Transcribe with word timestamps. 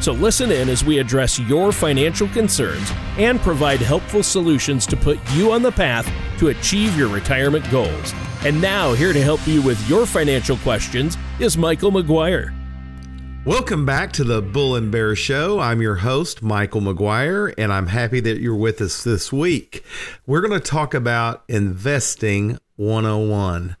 So 0.00 0.12
listen 0.12 0.52
in 0.52 0.68
as 0.68 0.84
we 0.84 0.98
address 0.98 1.40
your 1.40 1.72
financial 1.72 2.28
concerns 2.28 2.92
and 3.16 3.40
provide 3.40 3.80
helpful 3.80 4.22
solutions 4.22 4.86
to 4.86 4.96
put 4.96 5.18
you 5.32 5.50
on 5.50 5.62
the 5.62 5.72
path 5.72 6.08
to 6.38 6.48
achieve 6.48 6.96
your 6.96 7.08
retirement 7.08 7.68
goals. 7.70 8.14
And 8.44 8.60
now, 8.62 8.92
here 8.92 9.12
to 9.12 9.20
help 9.20 9.44
you 9.48 9.60
with 9.60 9.88
your 9.88 10.06
financial 10.06 10.56
questions 10.58 11.18
is 11.40 11.58
Michael 11.58 11.90
McGuire. 11.90 12.54
Welcome 13.44 13.84
back 13.84 14.12
to 14.12 14.24
the 14.24 14.40
Bull 14.40 14.76
and 14.76 14.92
Bear 14.92 15.16
Show. 15.16 15.58
I'm 15.58 15.80
your 15.80 15.96
host, 15.96 16.42
Michael 16.42 16.80
McGuire, 16.80 17.52
and 17.58 17.72
I'm 17.72 17.86
happy 17.86 18.20
that 18.20 18.40
you're 18.40 18.54
with 18.54 18.80
us 18.80 19.02
this 19.02 19.32
week. 19.32 19.84
We're 20.26 20.42
going 20.42 20.52
to 20.52 20.60
talk 20.60 20.94
about 20.94 21.44
investing 21.48 22.58
101. 22.76 23.74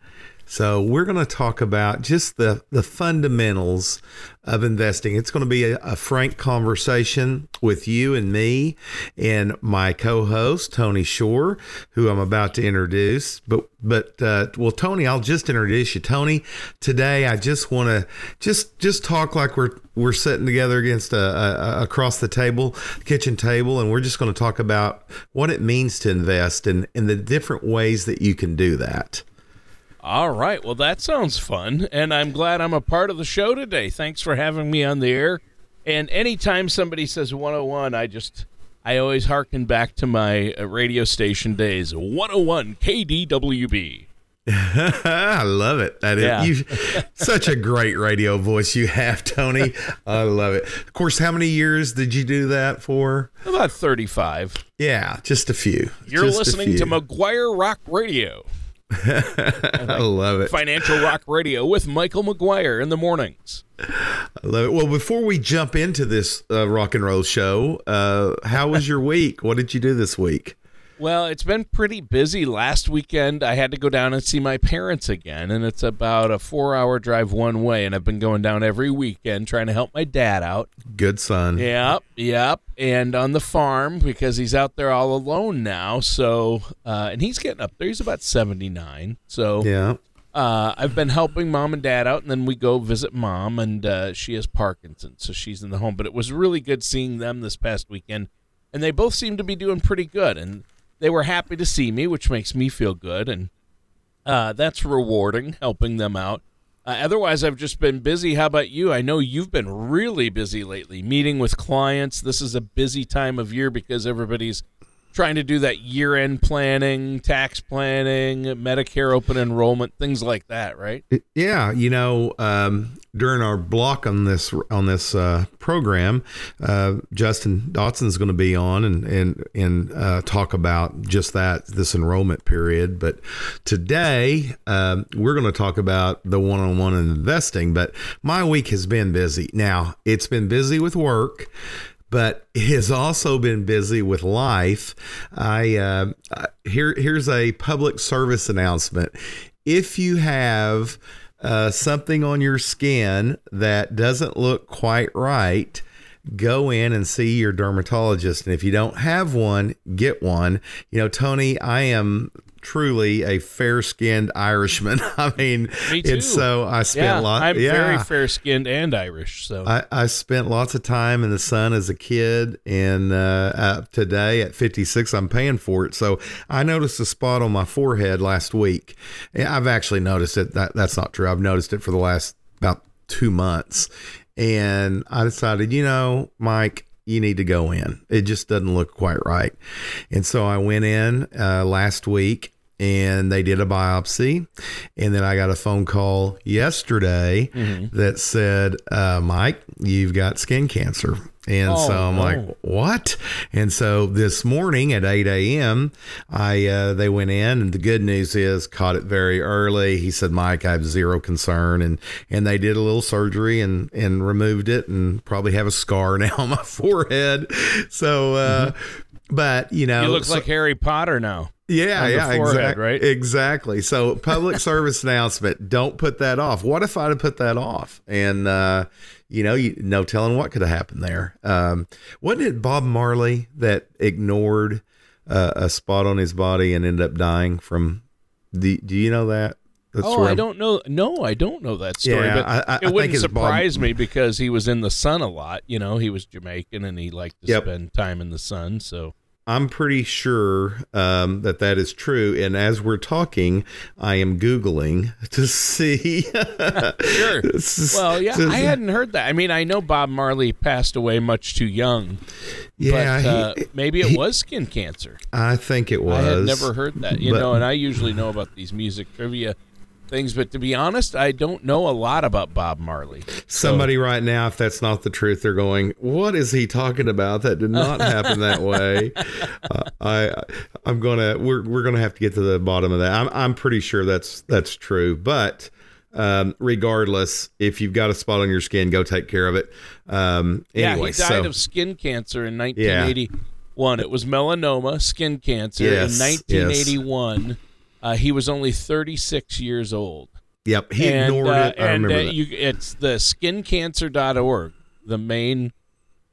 So 0.48 0.80
we're 0.80 1.04
going 1.04 1.18
to 1.18 1.26
talk 1.26 1.60
about 1.60 2.00
just 2.00 2.38
the, 2.38 2.62
the 2.70 2.82
fundamentals 2.82 4.00
of 4.44 4.64
investing. 4.64 5.14
It's 5.14 5.30
going 5.30 5.44
to 5.44 5.48
be 5.48 5.64
a, 5.64 5.76
a 5.82 5.94
frank 5.94 6.38
conversation 6.38 7.48
with 7.60 7.86
you 7.86 8.14
and 8.14 8.32
me 8.32 8.74
and 9.18 9.54
my 9.60 9.92
co-host 9.92 10.72
Tony 10.72 11.02
Shore, 11.02 11.58
who 11.90 12.08
I'm 12.08 12.18
about 12.18 12.54
to 12.54 12.66
introduce. 12.66 13.40
But 13.40 13.68
but 13.82 14.20
uh, 14.22 14.46
well, 14.56 14.70
Tony, 14.70 15.06
I'll 15.06 15.20
just 15.20 15.50
introduce 15.50 15.94
you. 15.94 16.00
Tony, 16.00 16.42
today 16.80 17.26
I 17.26 17.36
just 17.36 17.70
want 17.70 17.90
to 17.90 18.08
just 18.40 18.78
just 18.78 19.04
talk 19.04 19.36
like 19.36 19.54
we're 19.58 19.78
we're 19.94 20.14
sitting 20.14 20.46
together 20.46 20.78
against 20.78 21.12
a, 21.12 21.18
a, 21.18 21.82
across 21.82 22.20
the 22.20 22.28
table, 22.28 22.74
kitchen 23.04 23.36
table, 23.36 23.80
and 23.80 23.90
we're 23.90 24.00
just 24.00 24.18
going 24.18 24.32
to 24.32 24.38
talk 24.38 24.58
about 24.58 25.04
what 25.32 25.50
it 25.50 25.60
means 25.60 25.98
to 25.98 26.10
invest 26.10 26.66
and 26.66 26.88
and 26.94 27.06
the 27.06 27.16
different 27.16 27.64
ways 27.64 28.06
that 28.06 28.22
you 28.22 28.34
can 28.34 28.56
do 28.56 28.76
that. 28.76 29.22
All 30.08 30.30
right. 30.30 30.64
Well, 30.64 30.74
that 30.76 31.02
sounds 31.02 31.36
fun. 31.36 31.86
And 31.92 32.14
I'm 32.14 32.32
glad 32.32 32.62
I'm 32.62 32.72
a 32.72 32.80
part 32.80 33.10
of 33.10 33.18
the 33.18 33.26
show 33.26 33.54
today. 33.54 33.90
Thanks 33.90 34.22
for 34.22 34.36
having 34.36 34.70
me 34.70 34.82
on 34.82 35.00
the 35.00 35.10
air. 35.12 35.42
And 35.84 36.08
anytime 36.08 36.70
somebody 36.70 37.04
says 37.04 37.34
101, 37.34 37.92
I 37.92 38.06
just, 38.06 38.46
I 38.86 38.96
always 38.96 39.26
harken 39.26 39.66
back 39.66 39.94
to 39.96 40.06
my 40.06 40.54
uh, 40.54 40.64
radio 40.64 41.04
station 41.04 41.56
days 41.56 41.94
101 41.94 42.76
KDWB. 42.80 44.06
I 44.48 45.42
love 45.42 45.80
it. 45.80 46.00
That 46.00 46.16
yeah. 46.16 46.42
is 46.42 46.60
you, 46.60 46.64
such 47.12 47.46
a 47.46 47.54
great 47.54 47.98
radio 47.98 48.38
voice 48.38 48.74
you 48.74 48.86
have, 48.86 49.22
Tony. 49.24 49.74
I 50.06 50.22
love 50.22 50.54
it. 50.54 50.62
Of 50.64 50.94
course, 50.94 51.18
how 51.18 51.32
many 51.32 51.48
years 51.48 51.92
did 51.92 52.14
you 52.14 52.24
do 52.24 52.48
that 52.48 52.82
for? 52.82 53.30
About 53.44 53.70
35. 53.70 54.64
Yeah, 54.78 55.20
just 55.22 55.50
a 55.50 55.54
few. 55.54 55.90
You're 56.06 56.24
just 56.24 56.38
listening 56.38 56.78
to 56.78 56.86
McGuire 56.86 57.54
Rock 57.54 57.80
Radio. 57.86 58.46
I 58.90 59.98
love 60.00 60.40
it. 60.40 60.50
Financial 60.50 60.98
Rock 61.00 61.22
Radio 61.26 61.64
with 61.66 61.86
Michael 61.86 62.24
McGuire 62.24 62.82
in 62.82 62.88
the 62.88 62.96
mornings. 62.96 63.64
I 63.78 64.28
love 64.42 64.66
it. 64.66 64.72
Well, 64.72 64.86
before 64.86 65.24
we 65.24 65.38
jump 65.38 65.76
into 65.76 66.04
this 66.04 66.42
uh, 66.50 66.68
rock 66.68 66.94
and 66.94 67.04
roll 67.04 67.22
show, 67.22 67.80
uh, 67.86 68.34
how 68.46 68.68
was 68.68 68.88
your 68.88 69.00
week? 69.00 69.42
What 69.42 69.56
did 69.56 69.74
you 69.74 69.80
do 69.80 69.94
this 69.94 70.16
week? 70.18 70.56
Well, 70.98 71.26
it's 71.26 71.44
been 71.44 71.64
pretty 71.64 72.00
busy. 72.00 72.44
Last 72.44 72.88
weekend, 72.88 73.44
I 73.44 73.54
had 73.54 73.70
to 73.70 73.76
go 73.76 73.88
down 73.88 74.12
and 74.12 74.22
see 74.22 74.40
my 74.40 74.56
parents 74.58 75.08
again, 75.08 75.50
and 75.50 75.64
it's 75.64 75.84
about 75.84 76.32
a 76.32 76.40
four 76.40 76.74
hour 76.74 76.98
drive 76.98 77.32
one 77.32 77.62
way. 77.62 77.84
And 77.84 77.94
I've 77.94 78.04
been 78.04 78.18
going 78.18 78.42
down 78.42 78.64
every 78.64 78.90
weekend 78.90 79.46
trying 79.46 79.68
to 79.68 79.72
help 79.72 79.94
my 79.94 80.02
dad 80.02 80.42
out. 80.42 80.68
Good 80.96 81.20
son. 81.20 81.58
Yep, 81.58 82.02
yep. 82.16 82.60
And 82.76 83.14
on 83.14 83.32
the 83.32 83.40
farm 83.40 84.00
because 84.00 84.38
he's 84.38 84.54
out 84.54 84.74
there 84.74 84.90
all 84.90 85.14
alone 85.14 85.62
now. 85.62 86.00
So, 86.00 86.62
uh, 86.84 87.10
and 87.12 87.22
he's 87.22 87.38
getting 87.38 87.60
up 87.60 87.72
there. 87.78 87.86
He's 87.86 88.00
about 88.00 88.22
79. 88.22 89.18
So, 89.28 89.62
yeah. 89.64 89.96
Uh, 90.34 90.74
I've 90.76 90.94
been 90.94 91.08
helping 91.08 91.50
mom 91.50 91.72
and 91.72 91.82
dad 91.82 92.06
out, 92.06 92.22
and 92.22 92.30
then 92.30 92.44
we 92.44 92.54
go 92.54 92.78
visit 92.78 93.12
mom, 93.14 93.58
and 93.58 93.84
uh, 93.84 94.12
she 94.12 94.34
has 94.34 94.46
Parkinson's, 94.46 95.24
so 95.24 95.32
she's 95.32 95.62
in 95.62 95.70
the 95.70 95.78
home. 95.78 95.96
But 95.96 96.06
it 96.06 96.12
was 96.12 96.30
really 96.30 96.60
good 96.60 96.84
seeing 96.84 97.18
them 97.18 97.40
this 97.40 97.56
past 97.56 97.88
weekend, 97.88 98.28
and 98.72 98.82
they 98.82 98.90
both 98.90 99.14
seem 99.14 99.36
to 99.36 99.42
be 99.42 99.56
doing 99.56 99.80
pretty 99.80 100.04
good. 100.04 100.36
And 100.36 100.64
they 100.98 101.10
were 101.10 101.24
happy 101.24 101.56
to 101.56 101.66
see 101.66 101.90
me, 101.90 102.06
which 102.06 102.30
makes 102.30 102.54
me 102.54 102.68
feel 102.68 102.94
good, 102.94 103.28
and 103.28 103.50
uh, 104.26 104.52
that's 104.52 104.84
rewarding, 104.84 105.56
helping 105.60 105.96
them 105.96 106.16
out. 106.16 106.42
Uh, 106.84 107.00
otherwise, 107.02 107.44
I've 107.44 107.56
just 107.56 107.80
been 107.80 107.98
busy. 108.00 108.34
How 108.34 108.46
about 108.46 108.70
you? 108.70 108.92
I 108.92 109.02
know 109.02 109.18
you've 109.18 109.50
been 109.50 109.68
really 109.68 110.30
busy 110.30 110.64
lately, 110.64 111.02
meeting 111.02 111.38
with 111.38 111.56
clients. 111.58 112.22
This 112.22 112.40
is 112.40 112.54
a 112.54 112.62
busy 112.62 113.04
time 113.04 113.38
of 113.38 113.52
year 113.52 113.70
because 113.70 114.06
everybody's 114.06 114.62
trying 115.18 115.34
to 115.34 115.42
do 115.42 115.58
that 115.58 115.80
year 115.80 116.14
end 116.14 116.40
planning, 116.40 117.18
tax 117.18 117.58
planning, 117.58 118.44
Medicare 118.44 119.12
open 119.12 119.36
enrollment, 119.36 119.92
things 119.98 120.22
like 120.22 120.46
that, 120.46 120.78
right? 120.78 121.04
Yeah, 121.34 121.72
you 121.72 121.90
know, 121.90 122.34
um, 122.38 123.00
during 123.16 123.42
our 123.42 123.56
block 123.56 124.06
on 124.06 124.26
this 124.26 124.54
on 124.70 124.86
this 124.86 125.16
uh, 125.16 125.46
program, 125.58 126.22
uh, 126.62 126.98
Justin 127.12 127.62
Dotson's 127.72 128.16
going 128.16 128.28
to 128.28 128.32
be 128.32 128.54
on 128.54 128.84
and 128.84 129.04
and 129.06 129.44
and 129.56 129.92
uh, 129.92 130.22
talk 130.22 130.54
about 130.54 131.02
just 131.02 131.32
that 131.32 131.66
this 131.66 131.96
enrollment 131.96 132.44
period. 132.44 133.00
But 133.00 133.18
today 133.64 134.54
um, 134.68 135.04
we're 135.16 135.34
going 135.34 135.52
to 135.52 135.58
talk 135.58 135.78
about 135.78 136.20
the 136.24 136.38
one 136.38 136.60
on 136.60 136.78
one 136.78 136.94
investing. 136.94 137.74
But 137.74 137.92
my 138.22 138.44
week 138.44 138.68
has 138.68 138.86
been 138.86 139.10
busy. 139.10 139.50
Now 139.52 139.96
it's 140.04 140.28
been 140.28 140.46
busy 140.46 140.78
with 140.78 140.94
work 140.94 141.50
but 142.10 142.48
has 142.54 142.90
also 142.90 143.38
been 143.38 143.64
busy 143.64 144.02
with 144.02 144.22
life. 144.22 144.94
I 145.32 145.76
uh, 145.76 146.12
here 146.64 146.94
here's 146.96 147.28
a 147.28 147.52
public 147.52 147.98
service 147.98 148.48
announcement. 148.48 149.12
If 149.64 149.98
you 149.98 150.16
have 150.16 150.98
uh, 151.40 151.70
something 151.70 152.24
on 152.24 152.40
your 152.40 152.58
skin 152.58 153.38
that 153.52 153.94
doesn't 153.94 154.36
look 154.36 154.66
quite 154.66 155.10
right, 155.14 155.80
go 156.36 156.70
in 156.70 156.92
and 156.92 157.06
see 157.06 157.38
your 157.38 157.52
dermatologist. 157.52 158.46
And 158.46 158.54
if 158.54 158.64
you 158.64 158.72
don't 158.72 158.98
have 158.98 159.34
one, 159.34 159.74
get 159.94 160.22
one. 160.22 160.60
You 160.90 160.98
know, 160.98 161.08
Tony, 161.08 161.60
I 161.60 161.82
am 161.82 162.32
truly 162.60 163.22
a 163.22 163.38
fair 163.38 163.82
skinned 163.82 164.32
Irishman. 164.34 165.00
I 165.16 165.32
mean, 165.36 165.68
Me 165.90 166.02
too. 166.02 166.20
so 166.20 166.64
I 166.64 166.82
spent 166.82 167.04
yeah, 167.04 167.20
a 167.20 167.22
lot. 167.22 167.42
I'm 167.42 167.58
yeah. 167.58 167.72
very 167.72 167.98
fair 167.98 168.28
skinned 168.28 168.66
and 168.66 168.94
Irish. 168.94 169.46
So 169.46 169.64
I, 169.66 169.84
I 169.90 170.06
spent 170.06 170.48
lots 170.48 170.74
of 170.74 170.82
time 170.82 171.24
in 171.24 171.30
the 171.30 171.38
sun 171.38 171.72
as 171.72 171.88
a 171.88 171.94
kid, 171.94 172.58
and 172.66 173.12
uh, 173.12 173.52
uh, 173.54 173.82
today 173.92 174.42
at 174.42 174.54
56, 174.54 175.14
I'm 175.14 175.28
paying 175.28 175.58
for 175.58 175.84
it. 175.86 175.94
So 175.94 176.18
I 176.48 176.62
noticed 176.62 177.00
a 177.00 177.06
spot 177.06 177.42
on 177.42 177.52
my 177.52 177.64
forehead 177.64 178.20
last 178.20 178.54
week. 178.54 178.96
I've 179.34 179.66
actually 179.66 180.00
noticed 180.00 180.36
it. 180.36 180.54
That 180.54 180.74
that's 180.74 180.96
not 180.96 181.12
true. 181.12 181.30
I've 181.30 181.40
noticed 181.40 181.72
it 181.72 181.82
for 181.82 181.90
the 181.90 181.98
last 181.98 182.36
about 182.58 182.84
two 183.06 183.30
months, 183.30 183.88
and 184.36 185.04
I 185.08 185.24
decided, 185.24 185.72
you 185.72 185.84
know, 185.84 186.30
Mike, 186.38 186.87
you 187.08 187.20
need 187.20 187.38
to 187.38 187.44
go 187.44 187.72
in. 187.72 188.00
It 188.10 188.22
just 188.22 188.48
doesn't 188.48 188.74
look 188.74 188.94
quite 188.94 189.24
right. 189.24 189.52
And 190.10 190.26
so 190.26 190.46
I 190.46 190.58
went 190.58 190.84
in 190.84 191.26
uh, 191.38 191.64
last 191.64 192.06
week 192.06 192.52
and 192.78 193.32
they 193.32 193.42
did 193.42 193.60
a 193.60 193.66
biopsy. 193.66 194.46
And 194.96 195.14
then 195.14 195.24
I 195.24 195.34
got 195.34 195.48
a 195.48 195.56
phone 195.56 195.86
call 195.86 196.38
yesterday 196.44 197.50
mm-hmm. 197.54 197.96
that 197.96 198.18
said, 198.18 198.76
uh, 198.92 199.20
Mike, 199.22 199.62
you've 199.80 200.12
got 200.12 200.38
skin 200.38 200.68
cancer. 200.68 201.16
And 201.48 201.70
oh, 201.70 201.76
so 201.76 202.08
I'm 202.08 202.16
no. 202.16 202.22
like, 202.22 202.56
what? 202.60 203.16
And 203.54 203.72
so 203.72 204.04
this 204.04 204.44
morning 204.44 204.92
at 204.92 205.02
8 205.02 205.26
a.m., 205.26 205.92
I 206.28 206.66
uh, 206.66 206.92
they 206.92 207.08
went 207.08 207.30
in, 207.30 207.62
and 207.62 207.72
the 207.72 207.78
good 207.78 208.02
news 208.02 208.36
is 208.36 208.66
caught 208.66 208.96
it 208.96 209.04
very 209.04 209.40
early. 209.40 209.96
He 209.96 210.10
said, 210.10 210.30
Mike, 210.30 210.66
I 210.66 210.72
have 210.72 210.84
zero 210.84 211.18
concern, 211.20 211.80
and 211.80 211.98
and 212.28 212.46
they 212.46 212.58
did 212.58 212.76
a 212.76 212.80
little 212.80 213.00
surgery 213.00 213.62
and 213.62 213.90
and 213.94 214.26
removed 214.26 214.68
it, 214.68 214.88
and 214.88 215.24
probably 215.24 215.52
have 215.52 215.66
a 215.66 215.70
scar 215.70 216.18
now 216.18 216.34
on 216.36 216.50
my 216.50 216.56
forehead. 216.56 217.46
So, 217.88 218.34
uh, 218.34 218.72
mm-hmm. 218.72 219.34
but 219.34 219.72
you 219.72 219.86
know, 219.86 220.02
you 220.02 220.08
look 220.08 220.24
so, 220.24 220.34
like 220.34 220.44
Harry 220.44 220.74
Potter 220.74 221.18
now. 221.18 221.48
Yeah, 221.66 222.08
yeah, 222.08 222.32
exactly. 222.32 222.82
Right? 222.82 223.02
Exactly. 223.02 223.80
So, 223.82 224.16
public 224.16 224.58
service 224.60 225.02
announcement: 225.02 225.70
don't 225.70 225.96
put 225.96 226.18
that 226.18 226.38
off. 226.38 226.62
What 226.62 226.82
if 226.82 226.98
I'd 226.98 227.08
have 227.08 227.18
put 227.18 227.38
that 227.38 227.56
off? 227.56 228.02
And 228.06 228.46
uh, 228.46 228.86
you 229.28 229.42
know, 229.42 229.54
you 229.54 229.74
no 229.78 230.04
telling 230.04 230.36
what 230.36 230.50
could 230.50 230.62
have 230.62 230.70
happened 230.70 231.02
there. 231.02 231.36
Um, 231.42 231.86
wasn't 232.20 232.46
it 232.46 232.62
Bob 232.62 232.82
Marley 232.82 233.48
that 233.56 233.88
ignored 234.00 234.82
uh, 235.28 235.52
a 235.56 235.68
spot 235.68 236.06
on 236.06 236.16
his 236.16 236.32
body 236.32 236.74
and 236.74 236.84
ended 236.84 237.04
up 237.04 237.16
dying 237.16 237.58
from? 237.58 238.02
The, 238.52 238.78
do 238.78 238.96
you 238.96 239.10
know 239.10 239.26
that? 239.26 239.58
That's 239.92 240.06
oh, 240.06 240.24
I 240.24 240.34
don't 240.34 240.58
know. 240.58 240.80
No, 240.86 241.24
I 241.24 241.34
don't 241.34 241.62
know 241.62 241.76
that 241.78 242.00
story. 242.00 242.26
Yeah, 242.26 242.34
but 242.34 242.48
I, 242.48 242.64
I, 242.74 242.78
it 242.82 242.92
wouldn't 242.92 243.18
surprise 243.18 243.76
Bob... 243.76 243.82
me 243.82 243.92
because 243.94 244.38
he 244.38 244.50
was 244.50 244.68
in 244.68 244.80
the 244.80 244.90
sun 244.90 245.22
a 245.22 245.28
lot. 245.28 245.62
You 245.66 245.78
know, 245.78 245.96
he 245.96 246.10
was 246.10 246.26
Jamaican 246.26 246.84
and 246.84 246.98
he 246.98 247.10
liked 247.10 247.40
to 247.42 247.48
yep. 247.48 247.64
spend 247.64 247.94
time 247.94 248.20
in 248.20 248.30
the 248.30 248.38
sun. 248.38 248.80
So 248.80 249.14
I'm 249.48 249.70
pretty 249.70 250.02
sure 250.02 250.76
um, 250.92 251.40
that 251.40 251.58
that 251.60 251.78
is 251.78 251.94
true. 251.94 252.36
And 252.38 252.54
as 252.54 252.82
we're 252.82 252.98
talking, 252.98 253.64
I 253.96 254.16
am 254.16 254.38
Googling 254.38 255.14
to 255.30 255.46
see. 255.46 256.20
sure. 257.00 257.42
Well, 257.94 258.20
yeah, 258.20 258.36
I 258.36 258.58
hadn't 258.58 258.90
heard 258.90 259.12
that. 259.12 259.26
I 259.26 259.32
mean, 259.32 259.50
I 259.50 259.64
know 259.64 259.80
Bob 259.80 260.10
Marley 260.10 260.52
passed 260.52 260.96
away 260.96 261.18
much 261.18 261.54
too 261.54 261.64
young. 261.64 262.18
Yeah, 262.76 263.22
but, 263.22 263.26
uh, 263.26 263.54
he, 263.56 263.64
maybe 263.72 264.00
it 264.02 264.08
he, 264.08 264.16
was 264.18 264.36
skin 264.36 264.66
cancer. 264.66 265.18
I 265.32 265.56
think 265.56 265.90
it 265.90 266.04
was. 266.04 266.26
I 266.26 266.28
had 266.28 266.44
never 266.44 266.74
heard 266.74 266.96
that, 266.96 267.18
you 267.18 267.32
but, 267.32 267.40
know. 267.40 267.54
And 267.54 267.64
I 267.64 267.72
usually 267.72 268.12
know 268.12 268.28
about 268.28 268.54
these 268.54 268.74
music 268.74 269.08
trivia 269.16 269.56
things, 270.08 270.34
but 270.34 270.50
to 270.52 270.58
be 270.58 270.74
honest, 270.74 271.14
I 271.14 271.32
don't 271.32 271.64
know 271.64 271.88
a 271.88 271.92
lot 271.92 272.24
about 272.24 272.54
Bob 272.54 272.78
Marley. 272.78 273.22
Somebody 273.46 273.96
so. 273.96 274.00
right 274.00 274.22
now, 274.22 274.46
if 274.46 274.56
that's 274.56 274.82
not 274.82 275.02
the 275.02 275.10
truth, 275.10 275.42
they're 275.42 275.54
going, 275.54 275.94
"What 275.98 276.34
is 276.34 276.52
he 276.52 276.66
talking 276.66 277.08
about? 277.08 277.42
That 277.42 277.58
did 277.58 277.70
not 277.70 278.00
happen 278.00 278.40
that 278.40 278.60
way." 278.60 279.12
Uh, 279.70 279.82
I, 280.00 280.42
I'm 280.86 281.00
gonna, 281.00 281.36
we're 281.36 281.62
we're 281.62 281.82
gonna 281.82 282.00
have 282.00 282.14
to 282.14 282.20
get 282.20 282.34
to 282.34 282.40
the 282.40 282.58
bottom 282.58 282.92
of 282.92 283.00
that. 283.00 283.12
I'm 283.12 283.28
I'm 283.32 283.54
pretty 283.54 283.80
sure 283.80 284.04
that's 284.04 284.42
that's 284.42 284.76
true, 284.76 285.16
but. 285.16 285.70
Um, 286.14 286.56
regardless, 286.58 287.50
if 287.58 287.82
you've 287.82 287.92
got 287.92 288.08
a 288.08 288.14
spot 288.14 288.40
on 288.40 288.48
your 288.48 288.62
skin, 288.62 288.88
go 288.88 289.02
take 289.02 289.28
care 289.28 289.46
of 289.46 289.54
it. 289.56 289.70
Um, 290.08 290.64
anyway, 290.74 291.10
yeah, 291.10 291.12
he 291.12 291.12
died 291.12 291.12
so, 291.12 291.44
of 291.44 291.54
skin 291.54 291.94
cancer 291.96 292.46
in 292.46 292.56
1981. 292.56 293.98
Yeah. 293.98 294.02
It 294.02 294.10
was 294.10 294.24
melanoma, 294.24 295.02
skin 295.02 295.38
cancer 295.38 295.84
yes, 295.84 296.18
in 296.18 296.26
1981. 296.50 297.48
Yes. 297.48 297.56
Uh, 298.02 298.16
he 298.16 298.32
was 298.32 298.48
only 298.48 298.72
36 298.72 299.60
years 299.60 299.92
old. 299.92 300.28
Yep, 300.64 300.92
he 300.92 301.08
and, 301.08 301.34
ignored 301.34 301.48
uh, 301.48 301.72
it. 301.76 301.80
I 301.80 301.86
and, 301.86 302.02
remember 302.04 302.14
uh, 302.14 302.24
that. 302.24 302.34
You, 302.34 302.46
it's 302.50 302.94
the 302.94 303.16
skincancer.org, 303.16 304.72
the 305.06 305.18
main 305.18 305.72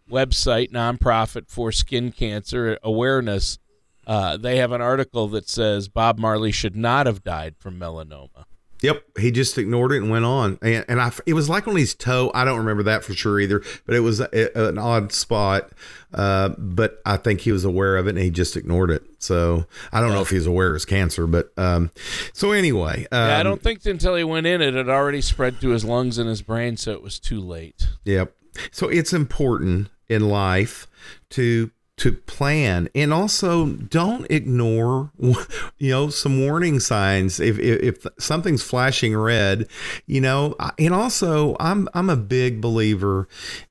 website 0.10 0.72
nonprofit 0.72 1.50
for 1.50 1.72
skin 1.72 2.12
cancer 2.12 2.78
awareness. 2.84 3.58
Uh, 4.06 4.38
they 4.38 4.58
have 4.58 4.72
an 4.72 4.82
article 4.82 5.28
that 5.30 5.50
says 5.50 5.88
Bob 5.88 6.20
Marley 6.20 6.52
should 6.52 6.76
not 6.76 7.06
have 7.06 7.24
died 7.24 7.56
from 7.58 7.80
melanoma. 7.80 8.46
Yep, 8.86 9.04
he 9.20 9.32
just 9.32 9.58
ignored 9.58 9.92
it 9.92 9.98
and 9.98 10.10
went 10.10 10.26
on, 10.26 10.60
and, 10.62 10.86
and 10.88 11.02
I 11.02 11.12
it 11.26 11.34
was 11.34 11.50
like 11.50 11.68
on 11.68 11.76
his 11.76 11.94
toe. 11.94 12.32
I 12.34 12.46
don't 12.46 12.60
remember 12.60 12.84
that 12.84 13.04
for 13.04 13.14
sure 13.14 13.40
either, 13.40 13.64
but 13.86 13.96
it 13.96 14.02
was 14.02 14.20
a, 14.20 14.68
an 14.68 14.78
odd 14.78 15.12
spot. 15.12 15.72
Uh, 16.14 16.50
but 16.58 17.02
I 17.06 17.18
think 17.18 17.42
he 17.42 17.52
was 17.52 17.66
aware 17.66 17.98
of 17.98 18.08
it 18.08 18.12
and 18.12 18.20
he 18.20 18.30
just 18.30 18.56
ignored 18.56 18.90
it. 18.90 19.04
So 19.20 19.66
I 19.92 20.00
don't 20.00 20.14
know 20.14 20.22
if 20.22 20.30
he's 20.30 20.46
aware 20.46 20.74
it's 20.74 20.86
cancer, 20.86 21.28
but 21.28 21.52
um, 21.58 21.92
so 22.32 22.54
anyway, 22.54 23.06
um, 23.12 23.30
yeah, 23.30 23.38
I 23.38 23.44
don't 23.44 23.62
think 23.62 23.86
until 23.86 24.16
he 24.16 24.24
went 24.24 24.48
in, 24.48 24.62
it 24.62 24.76
had 24.76 24.88
already 24.88 25.20
spread 25.20 25.60
to 25.60 25.70
his 25.70 25.84
lungs 25.84 26.18
and 26.18 26.30
his 26.30 26.42
brain, 26.42 26.78
so 26.78 26.94
it 26.94 27.02
was 27.02 27.20
too 27.20 27.42
late. 27.42 27.90
Yep. 28.06 28.34
So 28.72 28.88
it's 28.88 29.12
important 29.12 29.90
in 30.08 30.30
life 30.30 30.88
to 31.32 31.72
to 31.98 32.12
plan. 32.12 32.90
And 32.94 33.14
also 33.14 33.68
don't 33.68 34.30
ignore 34.30 35.12
you 35.78 35.92
know 35.92 36.10
some 36.10 36.42
warning 36.42 36.80
signs. 36.80 37.40
If, 37.40 37.60
if, 37.60 38.06
if 38.06 38.08
something's 38.20 38.64
flashing 38.64 39.16
red 39.16 39.68
you 40.08 40.22
know 40.22 40.56
and 40.78 40.94
also 40.94 41.56
i'm 41.60 41.88
i'm 41.94 42.10
a 42.10 42.16
big 42.16 42.62
believer 42.62 43.28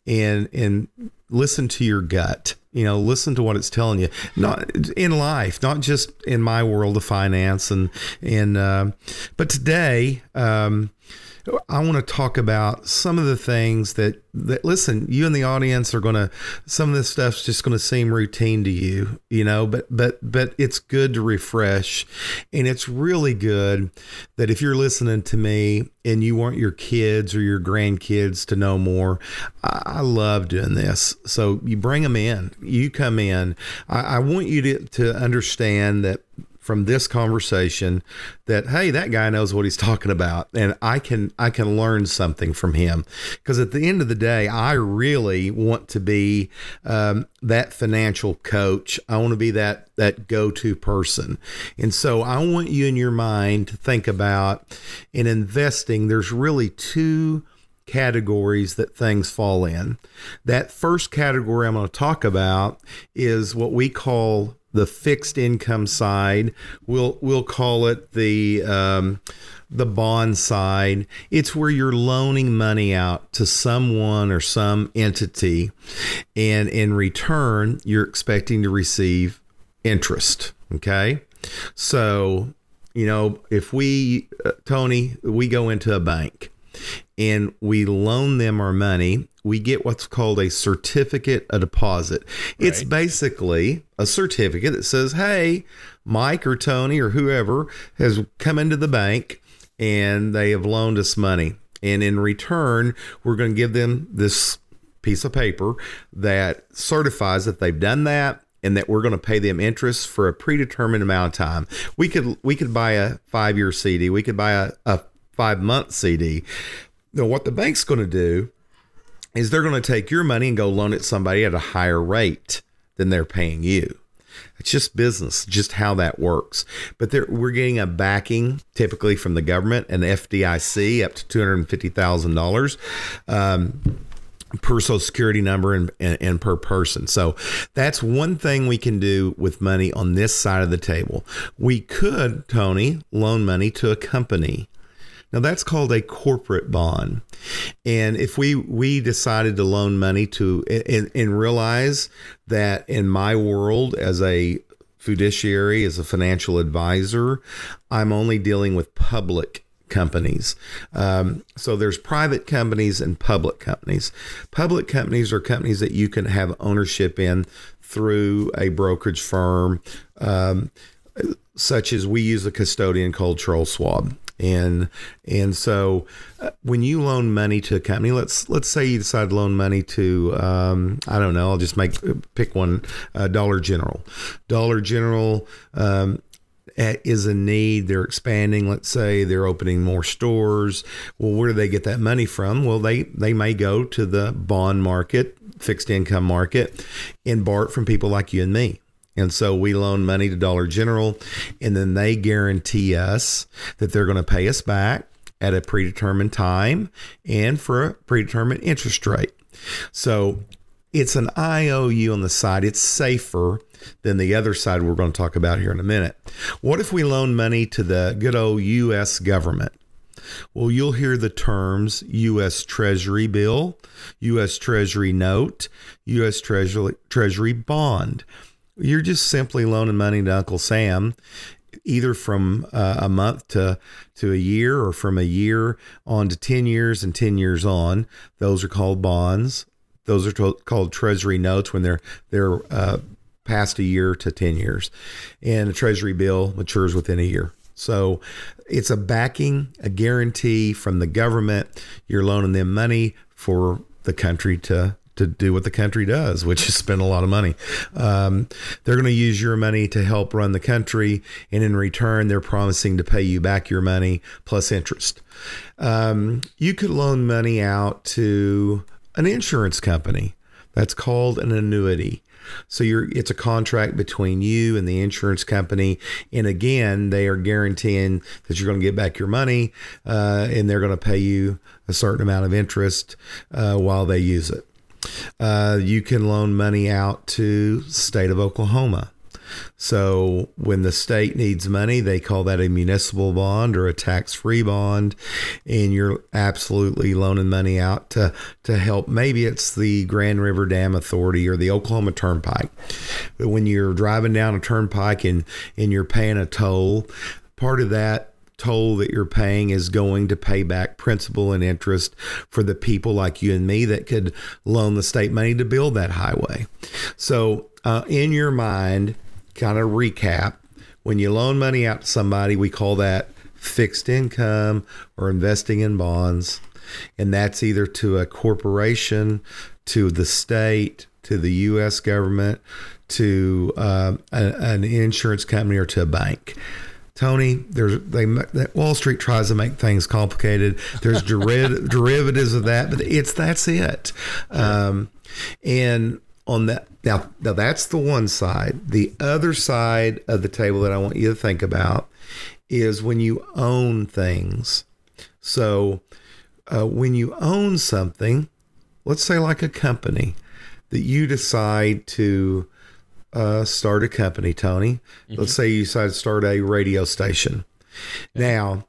in 0.07 0.47
in 0.53 0.89
listen 1.31 1.69
to 1.69 1.85
your 1.85 2.03
gut 2.03 2.55
you 2.73 2.85
know 2.85 2.99
listen 2.99 3.35
to 3.37 3.43
what 3.43 3.57
it's 3.57 3.71
telling 3.71 4.01
you. 4.01 4.09
Not 4.37 4.71
in 4.97 5.17
life 5.19 5.63
not 5.63 5.81
just 5.81 6.11
in 6.25 6.43
my 6.43 6.63
world 6.63 6.97
of 6.97 7.05
finance 7.05 7.71
and 7.71 7.89
and 8.21 8.57
uh, 8.57 8.91
but 9.37 9.49
today 9.49 10.23
um, 10.35 10.91
I 11.69 11.79
want 11.81 11.95
to 11.95 12.03
talk 12.03 12.39
about 12.39 12.87
some 12.87 13.19
of 13.19 13.27
the 13.27 13.37
things 13.37 13.95
that 13.95 14.23
that 14.33 14.65
listen, 14.65 15.07
you 15.09 15.27
and 15.27 15.37
the 15.37 15.43
audience 15.43 15.95
are 15.95 16.01
going 16.01 16.15
to 16.15 16.31
some 16.67 16.89
of 16.89 16.97
this 16.97 17.11
stuff's 17.11 17.45
just 17.45 17.63
going 17.63 17.73
to 17.73 17.79
seem 17.79 18.13
routine 18.13 18.65
to 18.65 18.71
you, 18.71 19.21
you 19.29 19.45
know, 19.45 19.67
but 19.67 19.87
but 19.95 20.19
but 20.23 20.55
it's 20.57 20.79
good 20.79 21.13
to 21.15 21.21
refresh 21.21 22.07
and 22.53 22.67
it's 22.67 22.89
really 22.89 23.35
good 23.35 23.91
that 24.37 24.51
if 24.51 24.63
you're 24.63 24.75
listening 24.75 25.23
to 25.23 25.37
me 25.37 25.91
and 26.05 26.25
you 26.25 26.35
want 26.35 26.57
your 26.57 26.73
kids 26.73 27.35
or 27.35 27.41
your 27.41 27.61
grandkids 27.61 28.47
to 28.47 28.57
know 28.57 28.79
more, 28.79 29.21
I, 29.63 29.83
I 29.87 30.01
love 30.01 30.49
doing 30.49 30.75
this. 30.75 31.15
So 31.27 31.61
you 31.63 31.77
bring 31.77 32.03
them 32.03 32.17
in, 32.17 32.53
you 32.63 32.91
come 32.91 33.19
in. 33.19 33.55
I, 33.89 34.01
I 34.01 34.19
want 34.19 34.47
you 34.47 34.63
to 34.63 34.85
to 34.85 35.15
understand 35.15 36.05
that 36.07 36.23
from 36.65 36.87
this 36.87 37.07
conversation 37.07 38.03
that 38.47 38.69
hey 38.69 38.91
that 38.91 39.11
guy 39.11 39.29
knows 39.29 39.53
what 39.53 39.67
he's 39.67 39.77
talking 39.77 40.11
about 40.11 40.49
and 40.55 40.75
i 40.81 40.99
can 40.99 41.31
i 41.39 41.51
can 41.51 41.77
learn 41.77 42.07
something 42.07 42.55
from 42.55 42.73
him. 42.73 43.05
Because 43.35 43.59
at 43.59 43.71
the 43.71 43.87
end 43.87 44.01
of 44.01 44.09
the 44.09 44.15
day 44.15 44.49
i 44.49 44.73
really 44.73 45.51
want 45.51 45.89
to 45.89 46.01
be 46.01 46.49
um, 46.87 47.27
that 47.43 47.75
financial 47.75 48.37
coach. 48.37 48.99
I 49.11 49.19
want 49.19 49.33
to 49.33 49.37
be 49.37 49.51
that 49.51 49.95
that 49.97 50.27
go-to 50.27 50.75
person. 50.75 51.37
And 51.77 51.93
so 51.93 52.23
i 52.23 52.43
want 52.43 52.71
you 52.71 52.87
in 52.87 52.97
your 52.97 53.11
mind 53.11 53.69
to 53.69 53.77
think 53.77 54.09
about 54.09 54.81
in 55.13 55.27
investing 55.27 56.09
there's 56.09 56.33
really 56.33 56.71
two 56.71 57.45
categories 57.85 58.77
that 58.77 58.97
things 58.97 59.31
fall 59.31 59.67
in. 59.67 59.99
That 60.47 60.71
first 60.71 61.11
category 61.11 61.69
I'm 61.69 61.75
going 61.75 61.87
to 61.87 61.93
talk 61.93 62.25
about 62.25 62.81
is 63.15 63.55
what 63.55 63.73
we 63.73 63.91
call 63.91 64.57
the 64.75 64.87
fixed 64.87 65.39
income 65.39 65.87
side. 65.87 66.53
We'll 66.87 67.17
we'll 67.23 67.45
call 67.45 67.87
it 67.87 68.13
the 68.13 68.63
um, 68.65 69.21
the 69.71 69.87
bond 69.87 70.37
side. 70.37 71.07
It's 71.31 71.57
where 71.57 71.71
you're 71.71 71.93
loaning 71.93 72.55
money 72.55 72.93
out 72.93 73.33
to 73.35 73.47
someone 73.47 74.31
or 74.31 74.41
some 74.41 74.91
entity, 74.95 75.71
and 76.37 76.69
in 76.69 76.93
return, 76.93 77.81
you're 77.85 78.05
expecting 78.05 78.63
to 78.65 78.69
receive 78.69 79.41
interest. 79.85 80.53
Okay, 80.73 81.23
so 81.75 82.53
you 82.93 83.07
know 83.07 83.41
if 83.51 83.73
we 83.73 84.29
uh, 84.45 84.53
Tony, 84.67 85.17
we 85.23 85.49
go 85.49 85.71
into 85.71 85.95
a 85.95 86.01
bank 86.01 86.51
and 87.17 87.55
we 87.61 87.85
loan 87.85 88.39
them 88.39 88.61
our 88.61 88.73
money, 88.73 89.29
we 89.45 89.61
get 89.61 89.85
what's 89.85 90.07
called 90.07 90.39
a 90.39 90.51
certificate 90.51 91.47
of 91.51 91.61
deposit. 91.61 92.25
Right. 92.59 92.69
It's 92.69 92.83
basically 92.83 93.85
a 93.99 94.07
certificate 94.07 94.73
that 94.73 94.85
says, 94.85 95.13
hey, 95.13 95.65
Mike 96.05 96.47
or 96.47 96.57
Tony 96.57 96.99
or 97.01 97.11
whoever 97.11 97.67
has 97.99 98.25
come 98.39 98.59
into 98.59 98.77
the 98.77 98.89
bank 98.89 99.43
and 99.79 100.35
they 100.35 100.51
have 100.51 100.65
loaned 100.65 100.99
us 100.99 101.17
money. 101.17 101.55
And 101.83 102.03
in 102.03 102.19
return, 102.19 102.95
we're 103.23 103.37
going 103.37 103.51
to 103.51 103.57
give 103.57 103.75
them 103.75 104.09
this 104.11 104.59
piece 105.03 105.25
of 105.25 105.33
paper 105.33 105.75
that 106.13 106.65
certifies 106.73 107.45
that 107.45 107.61
they've 107.61 107.79
done 107.79 108.05
that 108.05 108.41
and 108.63 108.77
that 108.77 108.89
we're 108.89 109.03
going 109.03 109.13
to 109.13 109.19
pay 109.19 109.39
them 109.39 109.61
interest 109.61 110.09
for 110.09 110.27
a 110.27 110.33
predetermined 110.33 111.03
amount 111.03 111.35
of 111.35 111.37
time. 111.37 111.69
We 111.99 112.09
could 112.09 112.39
we 112.43 112.57
could 112.57 112.73
buy 112.73 112.93
a 112.93 113.19
five 113.27 113.59
year 113.59 113.71
CD, 113.71 114.09
we 114.09 114.23
could 114.23 114.37
buy 114.37 114.53
a, 114.53 114.73
a 114.87 115.01
five 115.33 115.61
month 115.61 115.93
CD. 115.93 116.43
Now, 117.15 117.27
what 117.27 117.45
the 117.45 117.53
bank's 117.53 117.85
going 117.85 118.01
to 118.01 118.07
do 118.07 118.51
is 119.35 119.51
they're 119.51 119.63
going 119.63 119.81
to 119.81 119.93
take 119.93 120.11
your 120.11 120.25
money 120.25 120.49
and 120.49 120.57
go 120.57 120.69
loan 120.69 120.93
it 120.93 121.05
somebody 121.05 121.45
at 121.45 121.55
a 121.55 121.59
higher 121.59 122.03
rate 122.03 122.61
than 122.97 123.11
they're 123.11 123.25
paying 123.25 123.63
you. 123.63 123.99
It's 124.59 124.71
just 124.71 124.97
business, 124.97 125.45
just 125.47 125.73
how 125.73 125.95
that 125.95 126.19
works. 126.19 126.65
But 126.99 127.13
we're 127.29 127.53
getting 127.53 127.79
a 127.79 127.87
backing 127.87 128.63
typically 128.75 129.15
from 129.15 129.35
the 129.35 129.43
government 129.43 129.87
and 129.89 130.03
FDIC 130.03 131.05
up 131.05 131.15
to 131.15 131.27
two 131.29 131.39
hundred 131.39 131.55
and 131.55 131.69
fifty 131.69 131.89
thousand 131.89 132.33
um, 132.33 132.35
dollars. 132.35 132.77
per 134.63 134.81
social 134.81 134.99
security 134.99 135.41
number 135.41 135.75
and, 135.75 135.91
and, 136.01 136.19
and, 136.21 136.41
per 136.41 136.57
person. 136.57 137.07
So 137.07 137.37
that's 137.75 138.03
one 138.03 138.37
thing 138.37 138.67
we 138.67 138.79
can 138.79 138.99
do 138.99 139.35
with 139.37 139.61
money 139.61 139.93
on 139.93 140.15
this 140.15 140.35
side 140.35 140.63
of 140.63 140.71
the 140.71 140.79
table. 140.79 141.25
We 141.59 141.81
could, 141.81 142.49
Tony, 142.49 143.03
loan 143.13 143.45
money 143.45 143.71
to 143.73 143.91
a 143.91 143.97
company 143.97 144.69
now 145.35 145.41
that's 145.41 145.65
called 145.65 145.91
a 145.91 146.01
corporate 146.01 146.71
bond. 146.71 147.21
And 147.85 148.17
if 148.17 148.39
we 148.39 148.55
we 148.55 149.01
decided 149.01 149.57
to 149.57 149.65
loan 149.65 149.99
money 149.99 150.29
to 150.29 150.65
and, 150.71 151.11
and 151.13 151.37
realize 151.37 152.09
that 152.47 152.89
in 152.89 153.09
my 153.09 153.35
world 153.35 153.97
as 153.97 154.23
a 154.23 154.61
fiduciary, 154.97 155.85
as 155.85 155.99
a 155.99 156.05
financial 156.05 156.59
advisor, 156.59 157.43
I'm 157.91 158.13
only 158.13 158.39
dealing 158.39 158.77
with 158.77 158.95
public 158.95 159.65
companies. 159.89 160.55
Um, 160.93 161.45
so 161.57 161.75
there's 161.75 161.99
private 161.99 162.47
companies 162.47 163.01
and 163.01 163.19
public 163.19 163.59
companies. 163.59 164.13
Public 164.53 164.87
companies 164.87 165.33
are 165.33 165.41
companies 165.41 165.81
that 165.81 165.91
you 165.91 166.09
can 166.09 166.27
have 166.27 166.55
ownership 166.61 167.19
in 167.19 167.45
through 167.83 168.53
a 168.57 168.69
brokerage 168.69 169.21
firm, 169.21 169.83
um, 170.19 170.71
such 171.57 171.93
as 171.93 172.07
we 172.07 172.23
use 172.23 172.47
a 172.47 172.53
custodian 172.53 173.11
called 173.11 173.41
Charles 173.41 173.73
Schwab 173.73 174.17
and 174.39 174.89
and 175.27 175.57
so 175.57 176.07
uh, 176.41 176.51
when 176.63 176.83
you 176.83 177.01
loan 177.01 177.33
money 177.33 177.61
to 177.61 177.77
a 177.77 177.81
company 177.81 178.11
let's 178.11 178.49
let's 178.49 178.69
say 178.69 178.85
you 178.85 178.99
decide 178.99 179.31
to 179.31 179.35
loan 179.35 179.55
money 179.55 179.83
to 179.83 180.35
um, 180.39 180.99
i 181.07 181.19
don't 181.19 181.35
know 181.35 181.51
i'll 181.51 181.59
just 181.59 181.77
make 181.77 181.95
pick 182.35 182.55
one 182.55 182.83
uh, 183.15 183.29
dollar 183.29 183.61
general. 183.61 184.03
Dollar 184.49 184.81
general 184.81 185.47
um, 185.75 186.23
is 186.77 187.27
a 187.27 187.35
need. 187.35 187.89
They're 187.89 188.05
expanding 188.05 188.69
let's 188.69 188.89
say. 188.89 189.25
They're 189.25 189.47
opening 189.47 189.83
more 189.83 190.03
stores. 190.03 190.85
Well 191.19 191.33
where 191.33 191.49
do 191.49 191.55
they 191.55 191.69
get 191.69 191.85
that 191.85 192.01
money 192.01 192.27
from? 192.27 192.65
Well 192.65 192.79
they 192.79 193.05
they 193.05 193.33
may 193.33 193.55
go 193.55 193.85
to 193.85 194.07
the 194.07 194.33
bond 194.33 194.83
market 194.83 195.37
fixed 195.59 195.89
income 195.89 196.25
market 196.25 196.85
and 197.25 197.45
borrow 197.45 197.67
it 197.67 197.71
from 197.71 197.85
people 197.85 198.09
like 198.09 198.33
you 198.33 198.43
and 198.43 198.53
me 198.53 198.81
And 199.17 199.33
so 199.33 199.55
we 199.55 199.75
loan 199.75 200.05
money 200.05 200.29
to 200.29 200.37
Dollar 200.37 200.67
General, 200.67 201.17
and 201.61 201.77
then 201.77 201.95
they 201.95 202.17
guarantee 202.17 202.97
us 202.97 203.47
that 203.79 203.93
they're 203.93 204.07
going 204.07 204.17
to 204.17 204.23
pay 204.23 204.49
us 204.49 204.61
back 204.61 205.07
at 205.41 205.55
a 205.55 205.61
predetermined 205.61 206.33
time 206.33 206.91
and 207.25 207.61
for 207.61 207.85
a 207.85 207.95
predetermined 207.95 208.63
interest 208.63 209.07
rate. 209.07 209.33
So 209.93 210.41
it's 210.93 211.17
an 211.17 211.29
IOU 211.37 212.13
on 212.13 212.23
the 212.23 212.29
side. 212.29 212.65
It's 212.65 212.81
safer 212.81 213.61
than 214.03 214.17
the 214.17 214.35
other 214.35 214.55
side 214.55 214.83
we're 214.83 214.95
going 214.95 215.13
to 215.13 215.17
talk 215.17 215.37
about 215.37 215.61
here 215.61 215.73
in 215.73 215.81
a 215.81 215.85
minute. 215.85 216.17
What 216.61 216.81
if 216.81 216.93
we 216.93 217.05
loan 217.05 217.35
money 217.35 217.67
to 217.67 217.83
the 217.83 218.17
good 218.19 218.35
old 218.35 218.63
U.S. 218.63 219.19
government? 219.19 219.73
Well, 220.55 220.71
you'll 220.71 220.93
hear 220.93 221.17
the 221.17 221.29
terms 221.29 222.03
U.S. 222.09 222.65
Treasury 222.65 223.27
bill, 223.27 223.77
U.S. 224.21 224.57
Treasury 224.57 225.13
note, 225.13 225.69
U.S. 226.07 226.41
Treasury, 226.41 226.95
Treasury 227.11 227.53
bond. 227.53 228.25
You're 228.77 229.03
just 229.03 229.27
simply 229.27 229.65
loaning 229.65 229.97
money 229.97 230.23
to 230.23 230.37
Uncle 230.37 230.59
Sam, 230.59 231.15
either 231.85 232.15
from 232.15 232.67
uh, 232.73 232.97
a 232.99 233.09
month 233.09 233.47
to 233.49 233.79
to 234.17 234.33
a 234.33 234.37
year, 234.37 234.81
or 234.81 234.93
from 234.93 235.19
a 235.19 235.23
year 235.23 235.79
on 236.07 236.29
to 236.29 236.37
ten 236.37 236.67
years 236.67 237.05
and 237.05 237.15
ten 237.15 237.39
years 237.39 237.65
on. 237.65 238.07
Those 238.39 238.65
are 238.65 238.69
called 238.69 239.01
bonds. 239.01 239.67
Those 240.07 240.27
are 240.27 240.33
called 240.33 240.93
Treasury 240.93 241.39
notes 241.39 241.73
when 241.73 241.83
they're 241.83 242.01
they're 242.31 242.61
uh, 242.73 242.99
past 243.45 243.79
a 243.79 243.85
year 243.85 244.15
to 244.17 244.33
ten 244.33 244.57
years, 244.57 244.91
and 245.43 245.69
a 245.69 245.73
Treasury 245.73 246.13
bill 246.13 246.53
matures 246.57 246.95
within 246.95 247.19
a 247.19 247.23
year. 247.23 247.53
So 247.75 248.21
it's 248.69 248.91
a 248.91 248.97
backing, 248.97 249.75
a 249.81 249.89
guarantee 249.89 250.73
from 250.73 250.99
the 250.99 251.07
government. 251.07 251.69
You're 252.07 252.25
loaning 252.25 252.53
them 252.53 252.73
money 252.73 253.15
for 253.35 253.83
the 254.05 254.13
country 254.13 254.59
to 254.59 254.97
to 255.17 255.27
do 255.27 255.53
what 255.53 255.65
the 255.65 255.71
country 255.71 256.05
does, 256.05 256.45
which 256.45 256.69
is 256.69 256.75
spend 256.75 257.01
a 257.01 257.05
lot 257.05 257.23
of 257.23 257.31
money. 257.31 257.55
Um, 257.95 258.49
they're 258.85 258.97
going 258.97 259.05
to 259.05 259.13
use 259.13 259.41
your 259.41 259.57
money 259.57 259.89
to 259.89 260.05
help 260.05 260.35
run 260.35 260.53
the 260.53 260.61
country, 260.61 261.23
and 261.53 261.63
in 261.63 261.77
return, 261.77 262.29
they're 262.29 262.41
promising 262.41 262.97
to 262.97 263.05
pay 263.05 263.23
you 263.23 263.41
back 263.41 263.71
your 263.71 263.83
money 263.83 264.23
plus 264.45 264.73
interest. 264.73 265.21
Um, 265.79 266.43
you 266.59 266.75
could 266.75 266.91
loan 266.91 267.27
money 267.27 267.61
out 267.61 268.05
to 268.05 268.85
an 269.17 269.27
insurance 269.27 269.81
company. 269.81 270.35
That's 270.73 270.95
called 270.95 271.39
an 271.39 271.53
annuity. 271.53 272.23
So 272.69 272.85
you're 272.85 273.11
it's 273.13 273.31
a 273.31 273.35
contract 273.35 273.97
between 273.97 274.43
you 274.43 274.77
and 274.77 274.87
the 274.87 275.01
insurance 275.01 275.45
company, 275.45 275.99
and 276.33 276.47
again, 276.47 277.11
they 277.11 277.27
are 277.27 277.37
guaranteeing 277.37 278.23
that 278.47 278.61
you're 278.61 278.67
going 278.67 278.81
to 278.81 278.85
get 278.85 278.95
back 278.95 279.19
your 279.19 279.29
money, 279.29 279.73
uh, 280.05 280.49
and 280.51 280.69
they're 280.69 280.81
going 280.81 280.91
to 280.91 280.97
pay 280.97 281.17
you 281.17 281.59
a 281.89 281.95
certain 281.95 282.21
amount 282.21 282.45
of 282.45 282.53
interest 282.53 283.17
uh, 283.51 283.77
while 283.77 284.05
they 284.05 284.19
use 284.19 284.51
it. 284.51 284.67
Uh, 285.41 285.79
you 285.81 286.03
can 286.03 286.27
loan 286.27 286.55
money 286.55 286.91
out 286.91 287.27
to 287.29 287.83
state 287.83 288.31
of 288.31 288.39
Oklahoma. 288.39 289.11
So 289.77 290.49
when 290.57 290.83
the 290.83 290.93
state 290.93 291.37
needs 291.37 291.69
money, 291.69 292.01
they 292.01 292.19
call 292.19 292.45
that 292.45 292.61
a 292.61 292.69
municipal 292.69 293.33
bond 293.33 293.77
or 293.77 293.87
a 293.87 293.95
tax-free 293.95 294.63
bond, 294.63 295.15
and 295.67 295.93
you're 295.93 296.25
absolutely 296.33 297.15
loaning 297.15 297.49
money 297.49 297.79
out 297.79 298.11
to 298.11 298.33
to 298.65 298.79
help. 298.79 299.07
Maybe 299.07 299.45
it's 299.45 299.75
the 299.75 300.07
Grand 300.07 300.41
River 300.41 300.67
Dam 300.67 300.95
Authority 300.95 301.49
or 301.49 301.57
the 301.57 301.71
Oklahoma 301.71 302.13
Turnpike. 302.13 302.71
But 303.39 303.49
when 303.49 303.67
you're 303.67 303.95
driving 303.95 304.33
down 304.33 304.55
a 304.55 304.61
turnpike 304.61 305.25
and 305.25 305.45
and 305.77 305.93
you're 305.93 306.05
paying 306.05 306.39
a 306.39 306.47
toll, 306.47 307.07
part 307.57 307.81
of 307.81 307.91
that 307.91 308.34
toll 308.57 308.97
that 308.97 309.11
you're 309.11 309.25
paying 309.25 309.71
is 309.71 309.89
going 309.89 310.29
to 310.29 310.37
pay 310.37 310.63
back 310.63 310.97
principal 310.97 311.53
and 311.53 311.65
interest 311.65 312.15
for 312.49 312.63
the 312.63 312.75
people 312.75 313.15
like 313.15 313.43
you 313.43 313.55
and 313.55 313.67
me 313.67 313.85
that 313.85 314.07
could 314.07 314.33
loan 314.65 314.95
the 314.95 315.03
state 315.03 315.33
money 315.33 315.55
to 315.55 315.65
build 315.65 315.95
that 315.95 316.13
highway. 316.13 316.67
So, 317.17 317.67
uh, 317.85 318.03
in 318.09 318.33
your 318.33 318.51
mind, 318.51 319.15
kind 319.55 319.79
of 319.79 319.91
recap 319.91 320.55
when 321.05 321.19
you 321.19 321.31
loan 321.31 321.59
money 321.59 321.87
out 321.87 322.01
to 322.01 322.07
somebody, 322.07 322.57
we 322.57 322.71
call 322.71 322.97
that 322.97 323.29
fixed 323.55 324.09
income 324.09 324.85
or 325.17 325.31
investing 325.31 325.81
in 325.81 325.97
bonds. 325.97 326.61
And 327.17 327.33
that's 327.33 327.63
either 327.63 327.87
to 327.87 328.19
a 328.19 328.27
corporation, 328.27 329.43
to 329.87 330.11
the 330.11 330.25
state, 330.25 331.07
to 331.25 331.39
the 331.39 331.53
U.S. 331.53 332.01
government, 332.01 332.61
to 333.09 333.73
a, 333.77 334.19
an 334.33 334.85
insurance 334.85 335.45
company, 335.45 335.77
or 335.77 335.87
to 335.87 336.03
a 336.03 336.07
bank. 336.07 336.57
Tony, 337.15 337.55
there's 337.55 338.01
they 338.01 338.27
Wall 338.75 338.95
Street 338.95 339.21
tries 339.21 339.49
to 339.49 339.55
make 339.55 339.75
things 339.75 340.07
complicated. 340.07 340.79
There's 341.01 341.23
deriv- 341.23 341.89
derivatives 341.89 342.55
of 342.55 342.65
that, 342.65 342.91
but 342.91 343.01
it's 343.03 343.33
that's 343.33 343.69
it. 343.69 344.13
Um, 344.51 345.11
and 345.63 346.21
on 346.47 346.67
that 346.67 346.89
now, 347.05 347.31
now 347.41 347.53
that's 347.53 347.87
the 347.87 347.99
one 347.99 348.27
side. 348.27 348.89
The 348.89 349.13
other 349.21 349.55
side 349.55 350.25
of 350.27 350.43
the 350.43 350.49
table 350.49 350.81
that 350.81 350.93
I 350.93 350.99
want 350.99 351.15
you 351.15 351.29
to 351.29 351.35
think 351.37 351.63
about 351.63 352.09
is 352.69 353.01
when 353.01 353.21
you 353.21 353.47
own 353.55 354.07
things. 354.07 354.85
So 355.41 356.01
uh, 356.67 356.87
when 356.87 357.15
you 357.15 357.35
own 357.35 357.79
something, 357.79 358.49
let's 359.05 359.23
say 359.23 359.39
like 359.39 359.63
a 359.63 359.69
company 359.69 360.35
that 360.91 361.03
you 361.03 361.29
decide 361.29 362.07
to 362.09 362.69
uh, 363.35 363.65
start 363.65 364.03
a 364.03 364.09
company, 364.09 364.55
Tony. 364.55 365.01
Mm-hmm. 365.29 365.41
Let's 365.41 365.55
say 365.55 365.69
you 365.69 365.85
decide 365.85 366.09
to 366.09 366.15
start 366.15 366.45
a 366.45 366.61
radio 366.61 367.05
station. 367.05 367.65
Now, 368.35 368.87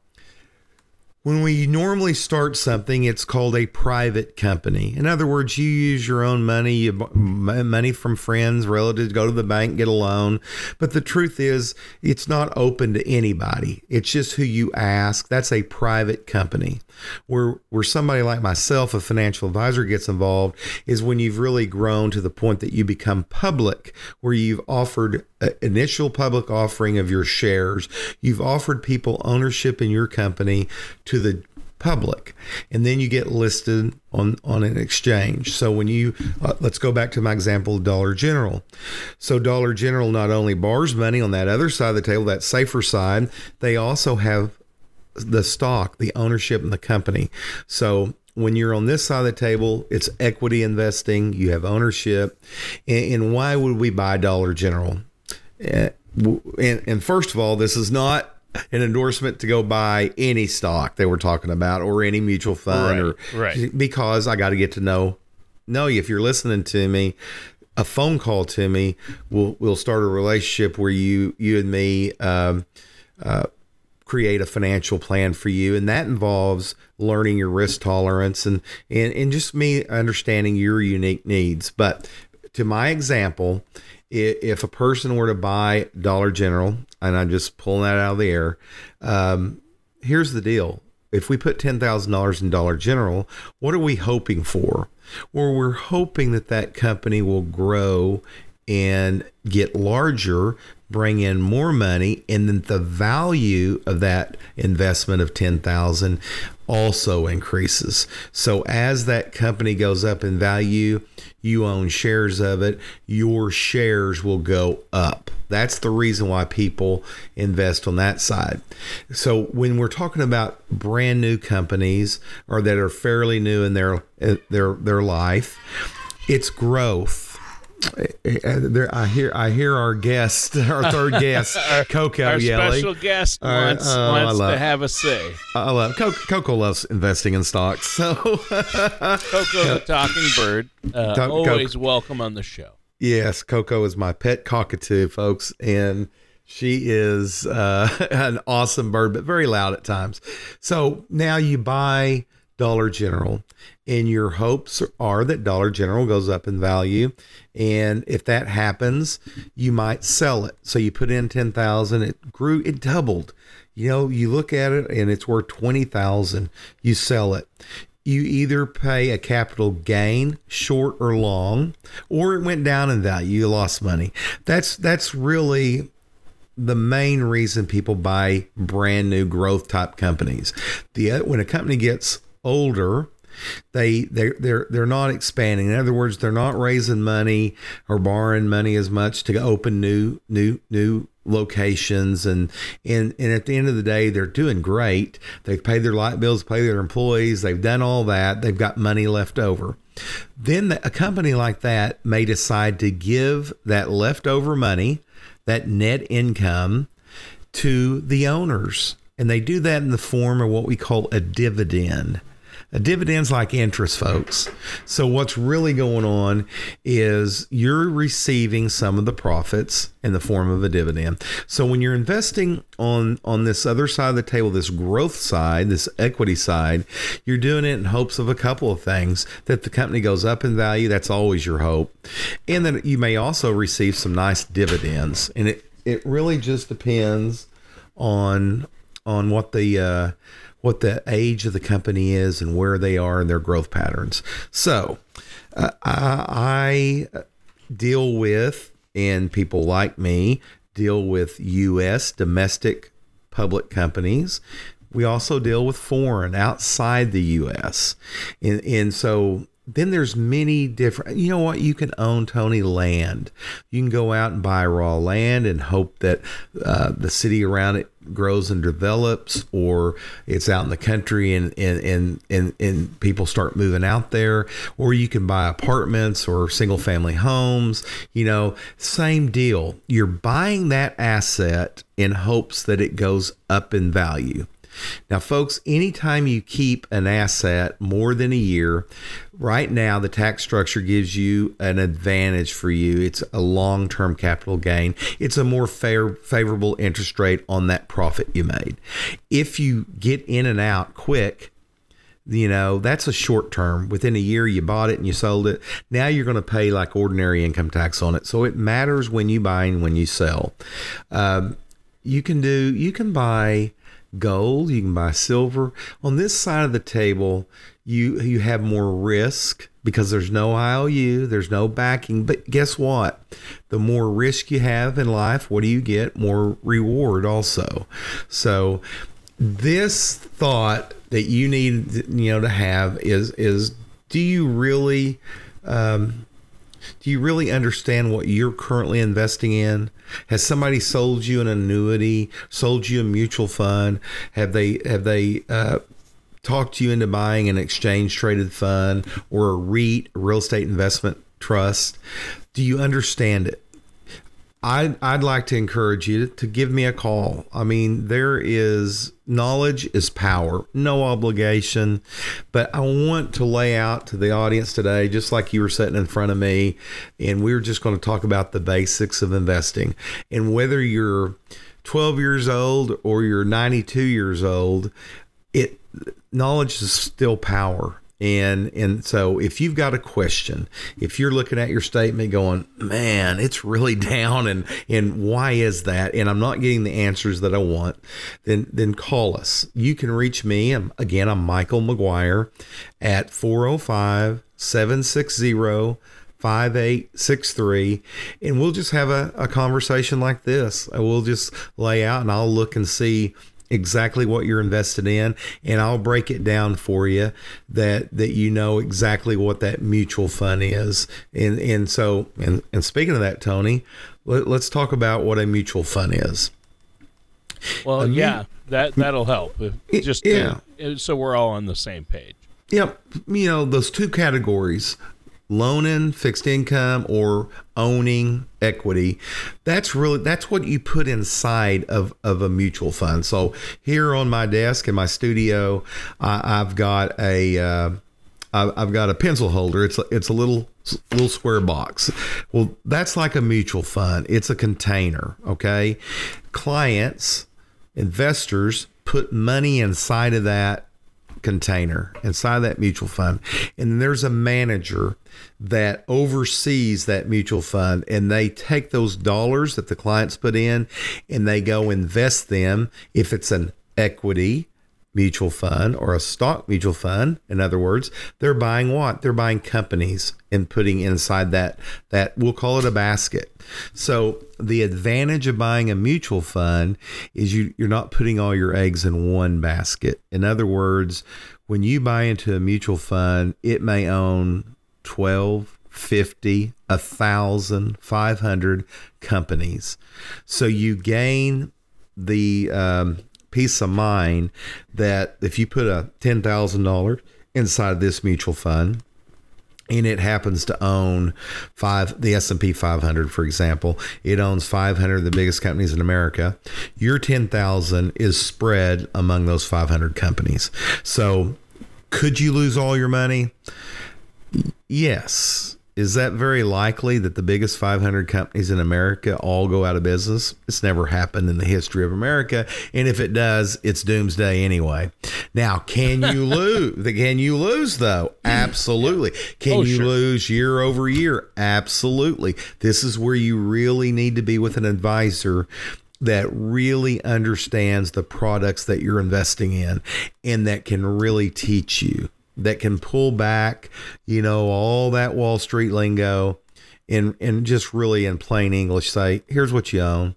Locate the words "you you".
70.91-71.59, 317.85-318.39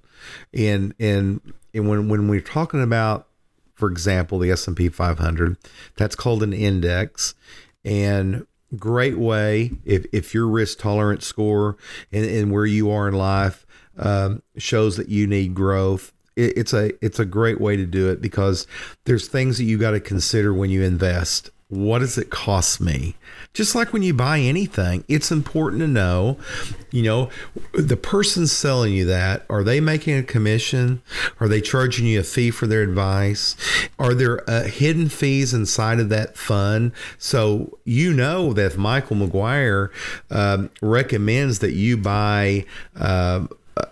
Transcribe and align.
And 0.52 0.94
and 0.98 1.40
and 1.74 1.88
when 1.88 2.08
when 2.08 2.28
we're 2.28 2.40
talking 2.40 2.82
about 2.82 3.26
for 3.74 3.88
example, 3.88 4.40
the 4.40 4.50
S&P 4.50 4.88
500, 4.88 5.56
that's 5.96 6.16
called 6.16 6.42
an 6.42 6.52
index 6.52 7.36
and 7.84 8.44
great 8.76 9.16
way 9.16 9.70
if, 9.84 10.04
if 10.12 10.34
your 10.34 10.48
risk 10.48 10.80
tolerance 10.80 11.24
score 11.24 11.76
and, 12.10 12.24
and 12.26 12.52
where 12.52 12.66
you 12.66 12.90
are 12.90 13.08
in 13.08 13.14
life 13.14 13.64
um, 13.96 14.42
shows 14.56 14.96
that 14.96 15.08
you 15.08 15.26
need 15.26 15.54
growth 15.54 16.12
it's 16.36 16.72
a 16.72 16.92
it's 17.04 17.18
a 17.18 17.24
great 17.24 17.60
way 17.60 17.76
to 17.76 17.84
do 17.84 18.08
it 18.08 18.20
because 18.20 18.66
there's 19.06 19.26
things 19.26 19.58
that 19.58 19.64
you 19.64 19.76
got 19.76 19.90
to 19.90 19.98
consider 19.98 20.54
when 20.54 20.70
you 20.70 20.82
invest 20.82 21.50
what 21.68 21.98
does 21.98 22.16
it 22.16 22.30
cost 22.30 22.80
me? 22.80 23.14
Just 23.52 23.74
like 23.74 23.92
when 23.92 24.02
you 24.02 24.14
buy 24.14 24.38
anything, 24.38 25.04
it's 25.06 25.30
important 25.30 25.80
to 25.82 25.86
know, 25.86 26.38
you 26.90 27.02
know, 27.02 27.28
the 27.72 27.96
person 27.96 28.46
selling 28.46 28.94
you 28.94 29.04
that, 29.04 29.44
are 29.50 29.62
they 29.62 29.78
making 29.78 30.16
a 30.16 30.22
commission? 30.22 31.02
Are 31.40 31.48
they 31.48 31.60
charging 31.60 32.06
you 32.06 32.20
a 32.20 32.22
fee 32.22 32.50
for 32.50 32.66
their 32.66 32.82
advice? 32.82 33.54
Are 33.98 34.14
there 34.14 34.48
uh, 34.48 34.64
hidden 34.64 35.10
fees 35.10 35.52
inside 35.52 36.00
of 36.00 36.08
that 36.08 36.38
fund? 36.38 36.92
So 37.18 37.78
you 37.84 38.14
know 38.14 38.54
that 38.54 38.66
if 38.66 38.78
Michael 38.78 39.16
McGuire 39.16 39.90
um, 40.30 40.70
recommends 40.80 41.58
that 41.58 41.72
you 41.72 41.98
buy 41.98 42.64
uh, 42.96 43.46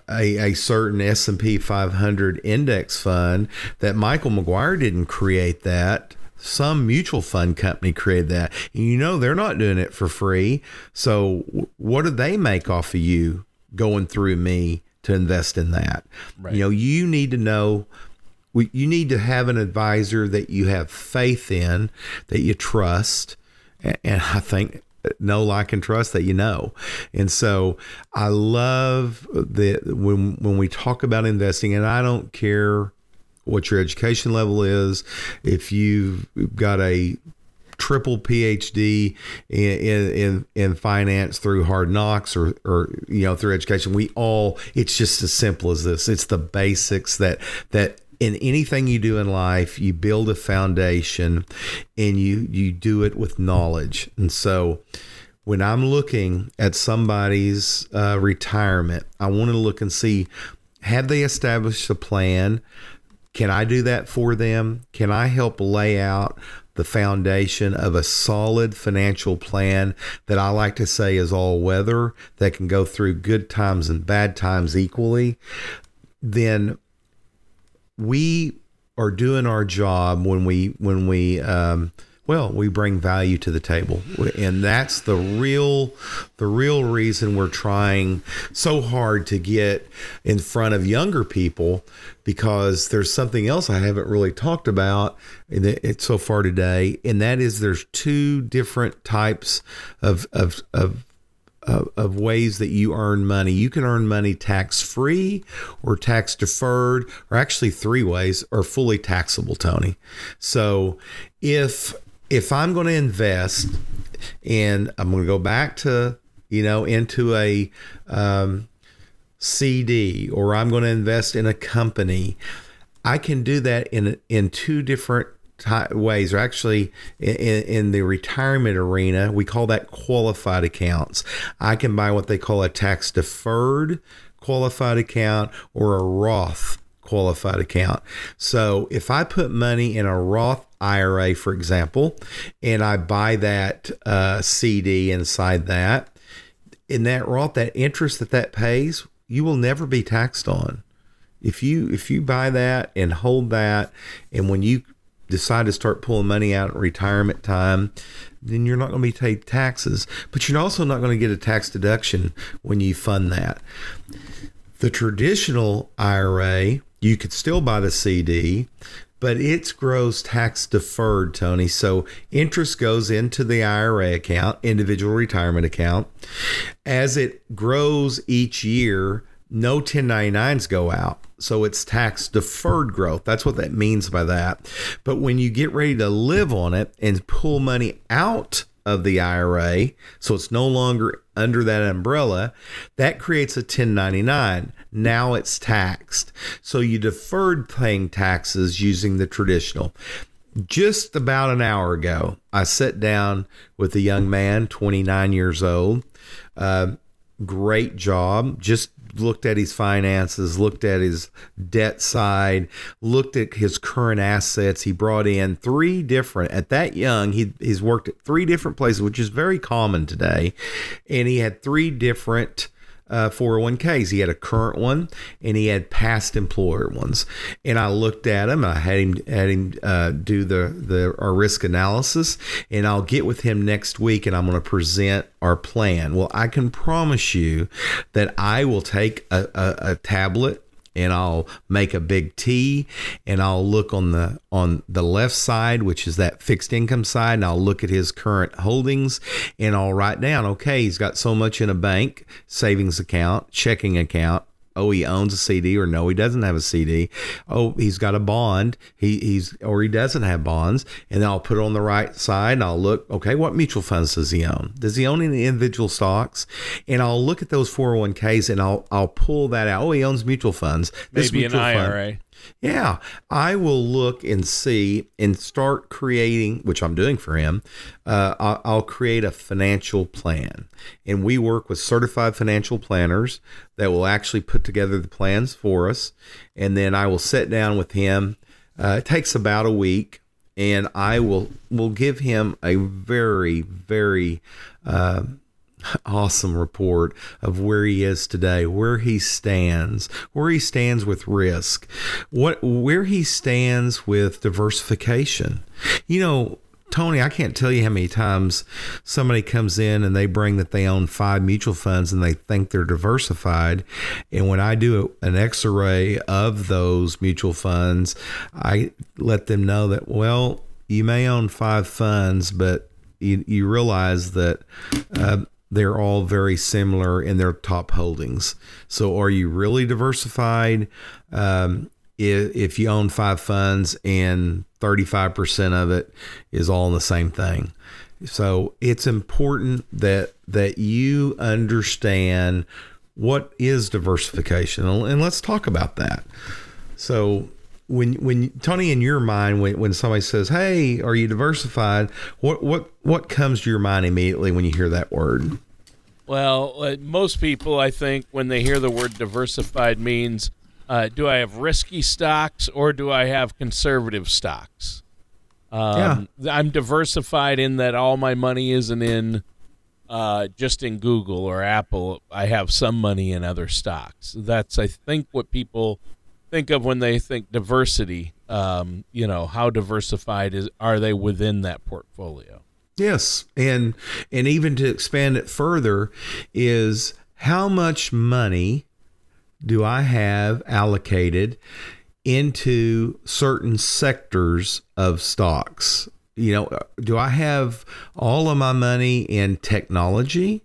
a, 0.09 0.51
a, 0.51 0.55
certain 0.55 1.01
S&P 1.01 1.59
500 1.59 2.41
index 2.43 3.01
fund 3.01 3.49
that 3.81 3.95
Michael 3.95 4.31
McGuire 4.31 4.79
didn't 4.79 5.07
create 5.07 5.63
that 5.63 6.15
some 6.47 6.87
mutual 6.87 7.23
fund 7.23 7.57
company 7.57 7.93
created 7.93 8.29
that. 8.31 8.53
And 8.75 8.85
you 8.85 8.97
know 8.97 9.19
they're 9.19 9.35
not 9.35 9.59
doing 9.59 9.79
it 9.79 9.93
for 9.93 10.09
free. 10.09 10.63
So 10.93 11.45
what 11.77 12.03
do 12.03 12.11
they 12.11 12.37
make 12.37 12.71
off 12.71 12.95
of 12.95 13.01
you 13.01 13.45
going 13.75 14.07
through 14.07 14.37
me 14.37 14.83
to 15.03 15.15
invest 15.15 15.59
in 15.59 15.71
that? 15.73 16.05
Right. 16.39 16.55
You 16.55 16.61
know, 16.61 16.71
you 16.71 17.07
need 17.07 17.31
to 17.33 17.37
know 17.37 17.87
you 18.73 18.87
need 18.87 19.11
to 19.11 19.19
have 19.19 19.49
an 19.49 19.59
advisor 19.59 20.27
that 20.29 20.49
you 20.49 20.69
have 20.69 20.91
faith 20.91 21.51
in, 21.51 21.91
that 22.29 22.41
you 22.41 22.55
trust. 22.55 23.37
And 23.83 24.23
I 24.23 24.41
think 24.41 24.83
uh, 25.05 25.11
know, 25.21 25.45
like, 25.45 25.73
and 25.73 25.83
trust 25.83 26.13
that 26.15 26.23
you 26.23 26.35
know. 26.35 26.73
And 27.13 27.31
so 27.31 27.77
I 28.15 28.29
love 28.29 29.27
that 29.33 29.87
when 29.87 30.37
when 30.37 30.59
we 30.59 30.69
talk 30.69 31.03
about 31.03 31.27
investing, 31.27 31.75
and 31.75 31.87
I 31.87 32.03
don't 32.03 32.33
care 32.33 32.93
what 33.47 33.71
your 33.71 33.81
education 33.81 34.33
level 34.33 34.63
is, 34.63 35.05
if 35.43 35.73
you've 35.73 36.27
got 36.55 36.81
a 36.81 37.17
triple 37.79 38.19
PhD 38.19 39.15
in, 39.49 40.13
in 40.13 40.47
in 40.55 40.75
finance 40.75 41.39
through 41.39 41.65
hard 41.65 41.91
knocks 41.91 42.37
or 42.37 42.55
or 42.65 42.95
you 43.09 43.25
know 43.25 43.37
through 43.37 43.55
education. 43.55 43.93
We 43.93 44.11
all 44.15 44.59
it's 44.75 44.97
just 44.97 45.23
as 45.23 45.33
simple 45.33 45.71
as 45.71 45.85
this. 45.85 46.09
It's 46.09 46.27
the 46.27 46.39
basics 46.39 47.19
that 47.19 47.39
that 47.71 48.01
in 48.19 48.37
anything 48.37 48.87
you 48.87 48.99
do 48.99 49.19
in 49.19 49.29
life, 49.29 49.79
you 49.79 49.93
build 49.93 50.29
a 50.29 50.35
foundation 50.35 51.45
and 51.97 52.19
you 52.19 52.49
you 52.51 52.73
do 52.73 53.03
it 53.03 53.17
with 53.17 53.39
knowledge. 53.39 54.11
And 54.17 54.33
so 54.33 54.81
when 55.45 55.63
I'm 55.63 55.85
looking 55.85 56.51
at 56.59 56.75
somebody's 56.75 57.89
uh, 57.95 58.19
retirement, 58.21 59.05
I 59.21 59.29
want 59.29 59.51
to 59.51 59.57
look 59.57 59.81
and 59.81 59.93
see 59.93 60.27
have 60.83 61.09
they 61.09 61.23
established 61.23 61.91
a 61.91 61.97
plan? 61.97 62.61
Can 63.37 63.51
I 63.51 63.67
do 63.67 63.83
that 63.83 64.09
for 64.09 64.35
them? 64.35 64.87
Can 64.93 65.13
I 65.13 65.27
help 65.27 65.61
lay 65.61 66.01
out 66.01 66.39
the 66.73 66.85
foundation 66.85 67.75
of 67.75 67.95
a 67.95 68.03
solid 68.03 68.75
financial 68.75 69.37
plan 69.37 69.95
that 70.25 70.39
I 70.39 70.49
like 70.49 70.75
to 70.77 70.87
say 70.87 71.17
is 71.17 71.35
all 71.35 71.61
weather 71.61 72.15
that 72.39 72.55
can 72.55 72.67
go 72.67 72.87
through 72.87 73.17
good 73.17 73.51
times 73.51 73.91
and 73.91 74.07
bad 74.07 74.37
times 74.37 74.75
equally? 74.75 75.37
Then 76.23 76.79
we 77.99 78.57
are 78.97 79.11
doing 79.11 79.45
our 79.45 79.67
job 79.67 80.25
when 80.25 80.47
we 80.47 80.69
when 80.79 81.07
we 81.07 81.39
um, 81.41 81.93
well 82.27 82.51
we 82.51 82.69
bring 82.69 82.99
value 82.99 83.39
to 83.39 83.51
the 83.51 83.61
table 83.61 84.03
and 84.37 84.63
that's 84.63 85.01
the 85.01 85.15
real 85.15 85.93
the 86.37 86.47
real 86.47 86.85
reason 86.85 87.37
we're 87.37 87.49
trying 87.49 88.23
so 88.53 88.81
hard 88.81 89.27
to 89.27 89.39
get 89.39 89.89
in 90.25 90.39
front 90.39 90.75
of 90.75 90.87
younger 90.87 91.25
people 91.25 91.85
because 92.25 92.89
there's 92.89 93.13
something 93.13 93.47
else 93.47 93.71
I 93.71 93.79
haven't 93.79 94.09
really 94.09 94.33
talked 94.33 94.69
about 94.69 95.17
in 95.49 95.99
so 95.99 96.19
far 96.19 96.43
today 96.43 96.99
and 97.05 97.21
that 97.21 97.41
is 97.41 97.61
there's 97.61 97.85
two 97.93 98.43
different 98.43 99.05
types 99.05 99.63
of 100.03 100.27
of 100.33 100.61
of 100.73 101.05
of, 101.67 101.89
of 101.97 102.19
ways 102.19 102.59
that 102.59 102.69
you 102.69 102.95
earn 102.95 103.27
money. 103.27 103.53
You 103.53 103.71
can 103.71 103.85
earn 103.85 104.07
money 104.07 104.35
tax 104.35 104.81
free 104.81 105.45
or 105.83 105.97
tax 105.97 106.35
deferred, 106.35 107.11
or 107.31 107.37
actually 107.37 107.71
three 107.71 108.03
ways, 108.03 108.45
or 108.51 108.63
fully 108.63 108.99
taxable, 108.99 109.57
Tony. 109.57 109.97
So 110.39 110.99
if 111.41 111.95
if 112.31 112.53
I'm 112.53 112.73
going 112.73 112.87
to 112.87 112.93
invest 112.93 113.69
and 114.45 114.91
I'm 114.99 115.11
going 115.11 115.23
to 115.23 115.27
go 115.27 115.39
back 115.39 115.77
to, 115.79 116.19
you 116.49 116.63
know, 116.63 116.85
into 116.85 117.35
a 117.35 117.71
um, 118.09 118.69
CD 119.39 120.29
or 120.31 120.55
I'm 120.55 120.71
going 120.71 120.83
to 120.83 120.89
invest 120.89 121.37
in 121.37 121.47
a 121.47 121.55
company, 121.55 122.37
I 123.05 123.19
can 123.19 123.43
do 123.43 123.61
that 123.61 123.87
in 123.89 124.19
in 124.29 124.51
two 124.51 124.83
different 124.83 125.29
ways 125.93 126.35
or 126.35 126.39
actually 126.39 126.93
in, 127.19 127.37
in 127.37 127.91
the 127.93 128.03
retirement 128.03 128.77
arena. 128.77 129.33
We 129.33 129.45
call 129.45 129.67
that 129.69 129.91
qualified 129.91 130.65
accounts. 130.65 131.25
I 131.61 131.77
can 131.77 131.95
buy 131.95 132.11
what 132.11 132.27
they 132.27 132.39
call 132.39 132.63
a 132.63 132.69
tax 132.69 133.11
deferred 133.11 134.01
qualified 134.41 134.99
account 134.99 135.51
or 135.75 135.97
a 135.97 136.03
Roth 136.03 136.79
qualified 137.07 137.61
account. 137.61 138.03
So 138.37 138.89
if 138.91 139.11
I 139.11 139.25
put 139.25 139.51
money 139.51 139.97
in 139.97 140.07
a 140.07 140.21
Roth 140.21 140.67
IRA, 140.81 141.35
for 141.35 141.53
example, 141.53 142.17
and 142.63 142.83
I 142.83 142.97
buy 142.97 143.37
that 143.37 143.91
uh, 144.05 144.43
CD 144.43 145.11
inside 145.11 145.67
that, 145.67 146.09
in 146.89 147.03
that 147.05 147.27
Roth, 147.27 147.55
that 147.55 147.73
interest 147.75 148.19
that 148.19 148.31
that 148.31 148.53
pays, 148.53 149.07
you 149.29 149.45
will 149.45 149.57
never 149.57 149.87
be 149.87 150.03
taxed 150.03 150.49
on. 150.49 150.83
If 151.41 151.63
you 151.63 151.89
if 151.89 152.11
you 152.11 152.23
buy 152.23 152.51
that 152.51 152.91
and 152.97 153.13
hold 153.13 153.51
that, 153.51 153.93
and 154.33 154.49
when 154.49 154.63
you 154.63 154.83
decide 155.29 155.67
to 155.67 155.73
start 155.73 156.03
pulling 156.03 156.27
money 156.27 156.55
out 156.55 156.71
at 156.71 156.77
retirement 156.77 157.43
time, 157.43 157.93
then 158.43 158.65
you're 158.65 158.77
not 158.77 158.91
going 158.91 159.03
to 159.03 159.09
be 159.09 159.13
paid 159.13 159.47
taxes. 159.47 160.07
But 160.31 160.49
you're 160.49 160.59
also 160.59 160.85
not 160.85 160.99
going 160.99 161.11
to 161.11 161.19
get 161.19 161.31
a 161.31 161.37
tax 161.37 161.69
deduction 161.69 162.33
when 162.63 162.81
you 162.81 162.95
fund 162.95 163.33
that. 163.33 163.59
The 164.79 164.91
traditional 164.91 165.91
IRA, 165.99 166.81
you 167.01 167.17
could 167.17 167.33
still 167.33 167.61
buy 167.61 167.81
the 167.81 167.91
CD, 167.91 168.69
but 169.21 169.39
it's 169.39 169.73
grows 169.73 170.23
tax 170.23 170.67
deferred, 170.67 171.35
Tony. 171.35 171.69
So 171.69 172.05
interest 172.31 172.79
goes 172.79 173.11
into 173.11 173.45
the 173.45 173.63
IRA 173.63 174.15
account, 174.15 174.59
individual 174.63 175.15
retirement 175.15 175.67
account. 175.67 176.07
As 176.85 177.17
it 177.17 177.55
grows 177.55 178.21
each 178.27 178.65
year, 178.65 179.25
no 179.51 179.81
1099s 179.81 180.69
go 180.69 180.91
out. 180.91 181.21
So 181.39 181.65
it's 181.65 181.85
tax 181.85 182.29
deferred 182.29 182.93
growth. 182.93 183.25
That's 183.25 183.45
what 183.45 183.57
that 183.57 183.73
means 183.73 184.11
by 184.11 184.25
that. 184.25 184.71
But 185.05 185.17
when 185.17 185.39
you 185.39 185.51
get 185.51 185.73
ready 185.73 185.97
to 185.97 186.09
live 186.09 186.53
on 186.53 186.75
it 186.75 186.95
and 186.99 187.27
pull 187.27 187.59
money 187.59 188.01
out 188.09 188.65
of 188.87 189.03
the 189.03 189.19
IRA, 189.21 189.91
so 190.21 190.37
it's 190.37 190.53
no 190.53 190.67
longer 190.67 191.23
under 191.35 191.65
that 191.65 191.83
umbrella, 191.83 192.55
that 192.95 193.19
creates 193.19 193.57
a 193.57 193.61
1099. 193.61 194.73
Now 194.93 195.35
it's 195.35 195.59
taxed. 195.59 196.33
So 196.63 196.79
you 196.79 196.99
deferred 196.99 197.69
paying 197.69 198.09
taxes 198.09 198.81
using 198.81 199.19
the 199.19 199.27
traditional. 199.27 199.93
Just 200.65 201.15
about 201.15 201.51
an 201.51 201.61
hour 201.61 201.93
ago, 201.93 202.39
I 202.53 202.63
sat 202.63 202.99
down 203.01 203.47
with 203.77 203.95
a 203.95 204.01
young 204.01 204.31
man, 204.31 204.69
29 204.69 205.33
years 205.33 205.63
old. 205.63 206.05
Uh, 206.57 206.93
great 207.45 207.97
job. 207.97 208.63
Just 208.63 208.91
looked 209.21 209.47
at 209.47 209.57
his 209.57 209.73
finances, 209.73 210.59
looked 210.59 210.85
at 210.85 211.01
his 211.01 211.31
debt 211.71 212.01
side, 212.01 212.69
looked 213.01 213.37
at 213.37 213.55
his 213.55 213.79
current 213.79 214.21
assets. 214.21 214.83
He 214.83 214.93
brought 214.93 215.27
in 215.27 215.57
three 215.57 216.03
different, 216.03 216.51
at 216.53 216.69
that 216.71 216.97
young, 216.97 217.33
he, 217.33 217.53
he's 217.59 217.83
worked 217.83 218.09
at 218.09 218.21
three 218.23 218.45
different 218.45 218.77
places, 218.77 219.03
which 219.03 219.19
is 219.19 219.29
very 219.29 219.59
common 219.59 220.07
today. 220.07 220.55
And 221.09 221.29
he 221.29 221.39
had 221.39 221.63
three 221.63 221.91
different 221.91 222.69
uh, 223.09 223.31
401ks. 223.31 224.11
He 224.11 224.21
had 224.21 224.29
a 224.29 224.35
current 224.35 224.79
one 224.79 225.09
and 225.41 225.57
he 225.57 225.67
had 225.67 225.91
past 225.91 226.37
employer 226.37 226.89
ones. 226.89 227.27
And 227.65 227.79
I 227.79 227.89
looked 227.89 228.27
at 228.27 228.49
him. 228.49 228.65
I 228.65 228.75
had 228.79 228.99
him 228.99 229.17
had 229.27 229.49
him 229.49 229.75
uh, 229.83 230.11
do 230.11 230.45
the 230.45 230.69
the 230.69 231.15
our 231.19 231.35
risk 231.35 231.65
analysis, 231.65 232.39
and 232.71 232.87
I'll 232.87 233.03
get 233.03 233.27
with 233.27 233.43
him 233.43 233.65
next 233.65 233.99
week, 234.01 234.27
and 234.27 234.35
I'm 234.35 234.47
going 234.47 234.61
to 234.61 234.69
present 234.69 235.27
our 235.41 235.57
plan. 235.57 236.15
Well, 236.15 236.31
I 236.35 236.49
can 236.49 236.71
promise 236.71 237.35
you 237.35 237.69
that 238.13 238.35
I 238.39 238.65
will 238.65 238.83
take 238.83 239.27
a, 239.31 239.49
a, 239.55 239.91
a 239.93 239.97
tablet 239.97 240.66
and 240.97 241.13
I'll 241.13 241.47
make 241.69 241.95
a 241.95 242.01
big 242.01 242.35
T 242.37 242.87
and 243.27 243.41
I'll 243.43 243.65
look 243.65 243.93
on 243.93 244.13
the 244.13 244.41
on 244.51 244.83
the 244.89 245.03
left 245.03 245.35
side, 245.35 245.83
which 245.83 246.09
is 246.09 246.17
that 246.17 246.43
fixed 246.43 246.73
income 246.73 247.05
side, 247.05 247.35
and 247.35 247.45
I'll 247.45 247.61
look 247.61 247.85
at 247.85 247.91
his 247.91 248.11
current 248.11 248.55
holdings 248.57 249.21
and 249.59 249.77
I'll 249.77 249.95
write 249.95 250.21
down, 250.21 250.47
okay, 250.47 250.83
he's 250.83 250.99
got 250.99 251.17
so 251.17 251.35
much 251.35 251.61
in 251.61 251.71
a 251.71 251.75
bank, 251.75 252.25
savings 252.47 252.99
account, 252.99 253.51
checking 253.51 253.99
account, 253.99 254.45
oh 254.77 254.91
he 254.91 255.05
owns 255.05 255.33
a 255.33 255.37
CD 255.37 255.77
or 255.77 255.87
no 255.87 256.09
he 256.09 256.15
doesn't 256.15 256.43
have 256.43 256.57
a 256.57 256.61
CD. 256.61 257.11
Oh 257.49 257.73
he's 257.73 257.99
got 257.99 258.15
a 258.15 258.21
bond. 258.21 258.77
He 258.97 259.19
he's 259.19 259.57
or 259.63 259.83
he 259.83 259.89
doesn't 259.89 260.23
have 260.23 260.45
bonds. 260.45 260.85
And 261.11 261.23
then 261.23 261.29
I'll 261.29 261.41
put 261.41 261.59
it 261.59 261.63
on 261.63 261.73
the 261.73 261.81
right 261.81 262.15
side 262.15 262.53
and 262.53 262.65
I'll 262.65 262.81
look. 262.81 263.11
Okay, 263.11 263.35
what 263.35 263.55
mutual 263.55 263.83
funds 263.83 264.15
does 264.15 264.31
he 264.31 264.45
own? 264.45 264.75
Does 264.79 264.97
he 264.97 265.07
own 265.07 265.23
any 265.23 265.45
individual 265.45 265.89
stocks? 265.89 266.47
And 266.87 267.03
I'll 267.03 267.23
look 267.23 267.43
at 267.43 267.49
those 267.49 267.75
401ks 267.75 268.51
and 268.51 268.61
I'll 268.61 268.87
I'll 268.91 269.09
pull 269.09 269.49
that 269.49 269.69
out. 269.69 269.83
Oh 269.83 269.93
he 269.93 270.05
owns 270.05 270.25
mutual 270.25 270.53
funds. 270.53 270.93
This 271.13 271.33
Maybe 271.33 271.43
mutual 271.43 271.61
an 271.61 271.77
IRA. 271.77 272.07
Fund, 272.11 272.19
yeah, 272.61 272.99
I 273.31 273.57
will 273.57 273.85
look 273.85 274.25
and 274.25 274.47
see 274.47 275.09
and 275.19 275.39
start 275.39 275.89
creating, 275.89 276.61
which 276.61 276.83
I'm 276.83 276.95
doing 276.95 277.17
for 277.17 277.37
him. 277.37 277.63
Uh, 278.05 278.35
I'll 278.65 278.83
create 278.83 279.25
a 279.25 279.31
financial 279.31 280.07
plan. 280.07 280.69
And 281.05 281.23
we 281.23 281.39
work 281.39 281.69
with 281.69 281.79
certified 281.79 282.37
financial 282.37 282.79
planners 282.79 283.41
that 283.77 283.91
will 283.91 284.07
actually 284.07 284.41
put 284.41 284.65
together 284.65 284.99
the 284.99 285.09
plans 285.09 285.55
for 285.55 285.89
us. 285.89 286.13
And 286.55 286.77
then 286.77 286.95
I 286.95 287.07
will 287.07 287.19
sit 287.19 287.51
down 287.51 287.77
with 287.77 287.93
him. 287.93 288.37
Uh, 288.79 288.97
it 288.99 289.05
takes 289.05 289.35
about 289.35 289.67
a 289.67 289.71
week. 289.71 290.21
And 290.59 290.89
I 290.95 291.21
will 291.21 291.51
will 291.71 291.91
give 291.91 292.21
him 292.21 292.57
a 292.63 292.77
very, 292.77 293.61
very 293.61 294.41
uh, 294.87 295.25
awesome 296.05 296.57
report 296.57 297.15
of 297.43 297.61
where 297.61 297.85
he 297.85 298.05
is 298.05 298.27
today, 298.27 298.67
where 298.67 298.99
he 298.99 299.19
stands, 299.19 300.09
where 300.33 300.51
he 300.51 300.59
stands 300.59 301.05
with 301.05 301.29
risk, 301.29 301.89
what 302.31 302.59
where 302.63 303.05
he 303.05 303.23
stands 303.23 304.07
with 304.07 304.41
diversification. 304.41 305.63
You 306.07 306.21
know, 306.21 306.59
Tony, 306.91 307.21
I 307.21 307.29
can't 307.29 307.57
tell 307.57 307.73
you 307.73 307.83
how 307.83 307.91
many 307.91 308.09
times 308.09 308.65
somebody 309.03 309.43
comes 309.43 309.79
in 309.79 310.03
and 310.03 310.15
they 310.15 310.27
bring 310.27 310.57
that 310.57 310.71
they 310.71 310.87
own 310.87 311.07
five 311.07 311.43
mutual 311.43 311.75
funds 311.75 312.13
and 312.13 312.23
they 312.23 312.35
think 312.35 312.71
they're 312.71 312.85
diversified. 312.85 313.85
And 314.31 314.49
when 314.49 314.61
I 314.61 314.77
do 314.77 315.13
an 315.21 315.37
x 315.37 315.65
ray 315.65 316.19
of 316.21 316.69
those 316.69 317.21
mutual 317.21 317.53
funds, 317.53 318.15
I 318.55 318.93
let 319.19 319.47
them 319.47 319.65
know 319.65 319.89
that, 319.89 320.09
well, 320.09 320.65
you 320.89 321.03
may 321.03 321.29
own 321.29 321.49
five 321.49 321.89
funds, 321.89 322.53
but 322.53 322.89
you, 323.19 323.45
you 323.47 323.67
realize 323.69 324.33
that 324.33 324.61
uh, 325.17 325.45
they're 325.71 325.99
all 326.01 326.25
very 326.25 326.57
similar 326.57 327.23
in 327.23 327.39
their 327.39 327.53
top 327.53 327.93
holdings. 327.93 328.55
So, 328.89 329.19
are 329.19 329.31
you 329.31 329.49
really 329.49 329.87
diversified? 329.87 330.89
Um, 331.33 331.91
if, 332.19 332.55
if 332.55 332.79
you 332.79 332.89
own 332.89 333.09
five 333.09 333.41
funds 333.41 333.97
and 334.05 334.65
35% 334.81 335.73
of 335.73 335.91
it 335.91 336.13
is 336.51 336.71
all 336.71 336.87
in 336.89 336.95
the 336.95 337.01
same 337.01 337.31
thing. 337.31 337.73
So, 338.25 338.75
it's 338.81 339.07
important 339.07 339.85
that 339.93 340.33
that 340.49 340.79
you 340.79 341.35
understand 341.39 342.65
what 343.15 343.53
is 343.59 343.89
diversification, 343.91 344.87
and 344.87 345.21
let's 345.21 345.41
talk 345.41 345.67
about 345.67 345.97
that. 345.97 346.25
So, 346.97 347.49
when 347.89 348.15
when 348.15 348.51
Tony 348.61 348.91
in 348.91 349.01
your 349.01 349.21
mind 349.21 349.63
when, 349.63 349.79
when 349.79 349.93
somebody 349.93 350.21
says 350.21 350.49
hey 350.49 351.01
are 351.01 351.15
you 351.15 351.29
diversified? 351.29 352.11
What 352.41 352.63
what 352.63 352.91
what 353.03 353.29
comes 353.29 353.63
to 353.63 353.71
your 353.71 353.79
mind 353.79 354.07
immediately 354.07 354.51
when 354.51 354.65
you 354.65 354.73
hear 354.73 354.89
that 354.89 355.13
word? 355.13 355.59
Well 356.27 356.83
uh, 356.83 356.97
most 356.99 357.41
people 357.41 357.79
i 357.79 357.91
think 357.91 358.27
when 358.33 358.49
they 358.49 358.63
hear 358.63 358.81
the 358.81 358.91
word 358.91 359.15
diversified 359.15 359.99
means 359.99 360.51
uh, 360.89 361.09
do 361.09 361.29
i 361.29 361.37
have 361.37 361.57
risky 361.57 362.03
stocks 362.03 362.69
or 362.69 362.93
do 362.93 363.11
i 363.11 363.27
have 363.27 363.57
conservative 363.57 364.29
stocks? 364.29 365.03
Um, 365.71 366.29
yeah. 366.39 366.53
i'm 366.53 366.71
diversified 366.71 367.59
in 367.59 367.77
that 367.77 367.95
all 367.95 368.17
my 368.17 368.35
money 368.35 368.73
isn't 368.73 369.03
in 369.03 369.43
uh, 370.09 370.47
just 370.57 370.85
in 370.85 370.99
google 370.99 371.45
or 371.45 371.65
apple. 371.65 372.23
I 372.31 372.47
have 372.47 372.71
some 372.71 373.01
money 373.01 373.33
in 373.33 373.43
other 373.43 373.69
stocks. 373.69 374.35
That's 374.37 374.79
i 374.79 374.89
think 374.89 375.29
what 375.31 375.53
people 375.53 376.01
think 376.51 376.71
of 376.71 376.85
when 376.85 376.99
they 376.99 377.19
think 377.19 377.51
diversity. 377.51 378.33
Um, 378.49 379.05
you 379.13 379.27
know, 379.27 379.47
how 379.47 379.71
diversified 379.71 380.55
is 380.55 380.69
are 380.79 381.01
they 381.01 381.13
within 381.13 381.63
that 381.63 381.85
portfolio? 381.85 382.63
Yes, 382.97 383.45
and 383.57 383.95
and 384.33 384.49
even 384.49 384.77
to 384.77 384.89
expand 384.89 385.37
it 385.37 385.51
further 385.51 386.11
is 386.55 387.15
how 387.35 387.69
much 387.69 388.13
money 388.13 388.87
do 389.65 389.85
I 389.85 390.03
have 390.03 390.63
allocated 390.67 391.59
into 392.25 393.19
certain 393.25 393.79
sectors 393.79 394.83
of 394.97 395.21
stocks? 395.21 396.09
You 396.37 396.53
know, 396.53 396.79
do 397.01 397.17
I 397.19 397.29
have 397.29 397.85
all 398.15 398.49
of 398.49 398.59
my 398.59 398.73
money 398.73 399.23
in 399.23 399.57
technology? 399.57 400.63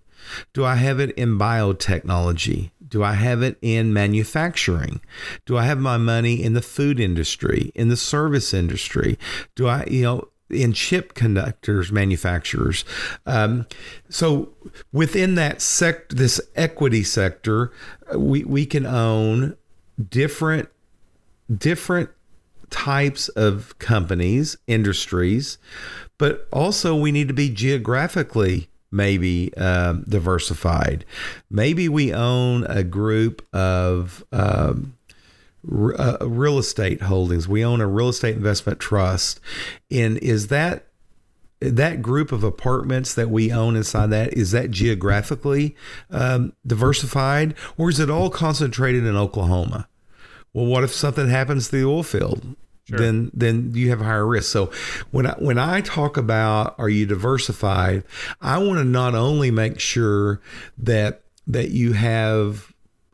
Do 0.53 0.63
I 0.65 0.75
have 0.75 0.99
it 0.99 1.11
in 1.11 1.37
biotechnology? 1.37 2.71
Do 2.91 3.03
I 3.03 3.13
have 3.13 3.41
it 3.41 3.57
in 3.61 3.93
manufacturing? 3.93 5.01
Do 5.47 5.57
I 5.57 5.63
have 5.63 5.79
my 5.79 5.97
money 5.97 6.43
in 6.43 6.53
the 6.53 6.61
food 6.61 6.99
industry, 6.99 7.71
in 7.73 7.87
the 7.87 7.97
service 7.97 8.53
industry? 8.53 9.17
Do 9.55 9.67
I, 9.67 9.85
you 9.85 10.03
know, 10.03 10.27
in 10.51 10.73
chip 10.73 11.13
conductors 11.13 11.91
manufacturers. 11.91 12.83
Um, 13.25 13.65
so 14.09 14.49
within 14.91 15.35
that 15.35 15.61
sect, 15.61 16.17
this 16.17 16.41
equity 16.55 17.03
sector, 17.03 17.71
we 18.13 18.43
we 18.43 18.65
can 18.65 18.85
own 18.85 19.55
different 20.09 20.69
different 21.57 22.09
types 22.69 23.29
of 23.29 23.77
companies, 23.79 24.57
industries, 24.67 25.57
but 26.17 26.47
also 26.51 26.95
we 26.95 27.11
need 27.11 27.27
to 27.27 27.33
be 27.33 27.49
geographically 27.49 28.69
maybe 28.91 29.53
um, 29.55 30.03
diversified. 30.07 31.05
Maybe 31.49 31.87
we 31.89 32.13
own 32.13 32.65
a 32.65 32.83
group 32.83 33.45
of 33.53 34.23
um, 34.31 34.97
r- 35.71 35.99
uh, 35.99 36.25
real 36.25 36.57
estate 36.57 37.03
holdings. 37.03 37.47
We 37.47 37.63
own 37.63 37.81
a 37.81 37.87
real 37.87 38.09
estate 38.09 38.35
investment 38.35 38.79
trust, 38.79 39.39
and 39.89 40.17
is 40.17 40.47
that 40.47 40.87
that 41.59 42.01
group 42.01 42.31
of 42.31 42.43
apartments 42.43 43.13
that 43.13 43.29
we 43.29 43.51
own 43.51 43.75
inside 43.75 44.07
that 44.07 44.33
is 44.33 44.51
that 44.51 44.71
geographically 44.71 45.75
um, 46.09 46.53
diversified, 46.65 47.53
or 47.77 47.89
is 47.89 47.99
it 47.99 48.09
all 48.09 48.29
concentrated 48.29 49.05
in 49.05 49.15
Oklahoma? 49.15 49.87
Well, 50.53 50.65
what 50.65 50.83
if 50.83 50.91
something 50.91 51.29
happens 51.29 51.69
to 51.69 51.77
the 51.77 51.85
oil 51.85 52.03
field? 52.03 52.55
Sure. 52.89 52.97
Then, 52.97 53.31
then 53.33 53.71
you 53.73 53.89
have 53.89 54.01
a 54.01 54.05
higher 54.05 54.25
risk. 54.25 54.51
So, 54.51 54.71
when 55.11 55.27
I, 55.27 55.33
when 55.33 55.57
I 55.57 55.81
talk 55.81 56.17
about 56.17 56.75
are 56.77 56.89
you 56.89 57.05
diversified, 57.05 58.03
I 58.41 58.57
want 58.57 58.79
to 58.79 58.83
not 58.83 59.15
only 59.15 59.51
make 59.51 59.79
sure 59.79 60.41
that 60.77 61.21
that 61.47 61.71
you 61.71 61.93
have 61.93 62.70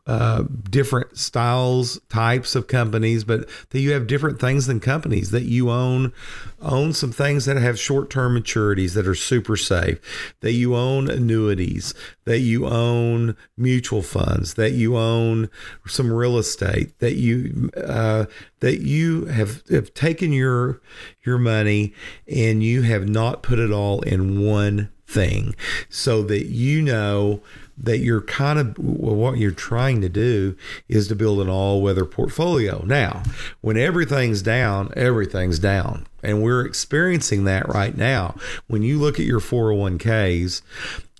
uh, 0.08 0.44
different 0.70 1.18
styles, 1.18 2.00
types 2.08 2.54
of 2.54 2.66
companies, 2.66 3.24
but 3.24 3.46
that 3.70 3.80
you 3.80 3.90
have 3.92 4.06
different 4.06 4.40
things 4.40 4.66
than 4.66 4.80
companies 4.80 5.32
that 5.32 5.44
you 5.44 5.70
own, 5.70 6.14
own 6.62 6.94
some 6.94 7.12
things 7.12 7.44
that 7.44 7.58
have 7.58 7.78
short-term 7.78 8.34
maturities 8.34 8.94
that 8.94 9.06
are 9.06 9.14
super 9.14 9.54
safe, 9.54 9.98
that 10.40 10.52
you 10.52 10.74
own 10.74 11.10
annuities, 11.10 11.92
that 12.24 12.38
you 12.38 12.66
own 12.66 13.36
mutual 13.58 14.00
funds, 14.00 14.54
that 14.54 14.72
you 14.72 14.96
own 14.96 15.50
some 15.86 16.10
real 16.10 16.38
estate, 16.38 16.98
that 17.00 17.16
you 17.16 17.70
uh, 17.76 18.24
that 18.60 18.80
you 18.80 19.26
have, 19.26 19.62
have 19.68 19.92
taken 19.92 20.32
your 20.32 20.80
your 21.22 21.38
money 21.38 21.92
and 22.26 22.62
you 22.62 22.80
have 22.80 23.06
not 23.06 23.42
put 23.42 23.58
it 23.58 23.70
all 23.70 24.00
in 24.00 24.42
one 24.42 24.90
thing, 25.06 25.54
so 25.90 26.22
that 26.22 26.46
you 26.46 26.80
know 26.80 27.42
that 27.80 27.98
you're 27.98 28.20
kind 28.20 28.58
of 28.58 28.78
what 28.78 29.38
you're 29.38 29.50
trying 29.50 30.00
to 30.00 30.08
do 30.08 30.56
is 30.88 31.08
to 31.08 31.14
build 31.14 31.40
an 31.40 31.48
all-weather 31.48 32.04
portfolio. 32.04 32.82
Now, 32.84 33.22
when 33.60 33.76
everything's 33.76 34.42
down, 34.42 34.92
everything's 34.96 35.58
down. 35.58 36.06
And 36.22 36.42
we're 36.42 36.66
experiencing 36.66 37.44
that 37.44 37.68
right 37.68 37.96
now. 37.96 38.34
When 38.66 38.82
you 38.82 38.98
look 38.98 39.20
at 39.20 39.26
your 39.26 39.40
401ks, 39.40 40.62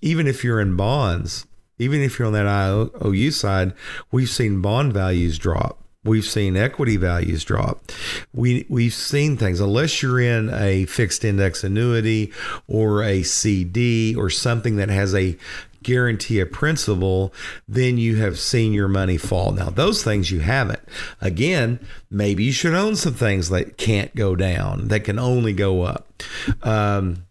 even 0.02 0.26
if 0.26 0.42
you're 0.42 0.60
in 0.60 0.76
bonds, 0.76 1.46
even 1.78 2.00
if 2.00 2.18
you're 2.18 2.26
on 2.26 2.34
that 2.34 2.46
IOU 2.46 3.30
side, 3.30 3.72
we've 4.10 4.28
seen 4.28 4.60
bond 4.60 4.92
values 4.92 5.38
drop. 5.38 5.84
We've 6.04 6.24
seen 6.24 6.56
equity 6.56 6.96
values 6.96 7.44
drop. 7.44 7.92
We 8.32 8.64
we've 8.68 8.94
seen 8.94 9.36
things 9.36 9.60
unless 9.60 10.00
you're 10.00 10.20
in 10.20 10.48
a 10.48 10.86
fixed 10.86 11.24
index 11.24 11.64
annuity 11.64 12.32
or 12.66 13.02
a 13.02 13.24
CD 13.24 14.14
or 14.16 14.30
something 14.30 14.76
that 14.76 14.88
has 14.88 15.14
a 15.14 15.36
guarantee 15.82 16.40
a 16.40 16.46
principal, 16.46 17.32
then 17.66 17.98
you 17.98 18.16
have 18.16 18.38
seen 18.38 18.72
your 18.72 18.88
money 18.88 19.16
fall. 19.16 19.52
Now, 19.52 19.70
those 19.70 20.02
things 20.02 20.30
you 20.30 20.40
haven't. 20.40 20.80
Again, 21.20 21.80
maybe 22.10 22.44
you 22.44 22.52
should 22.52 22.74
own 22.74 22.96
some 22.96 23.14
things 23.14 23.48
that 23.50 23.76
can't 23.76 24.14
go 24.14 24.34
down, 24.34 24.88
that 24.88 25.04
can 25.04 25.18
only 25.18 25.52
go 25.52 25.82
up. 25.82 26.22
Um, 26.62 27.24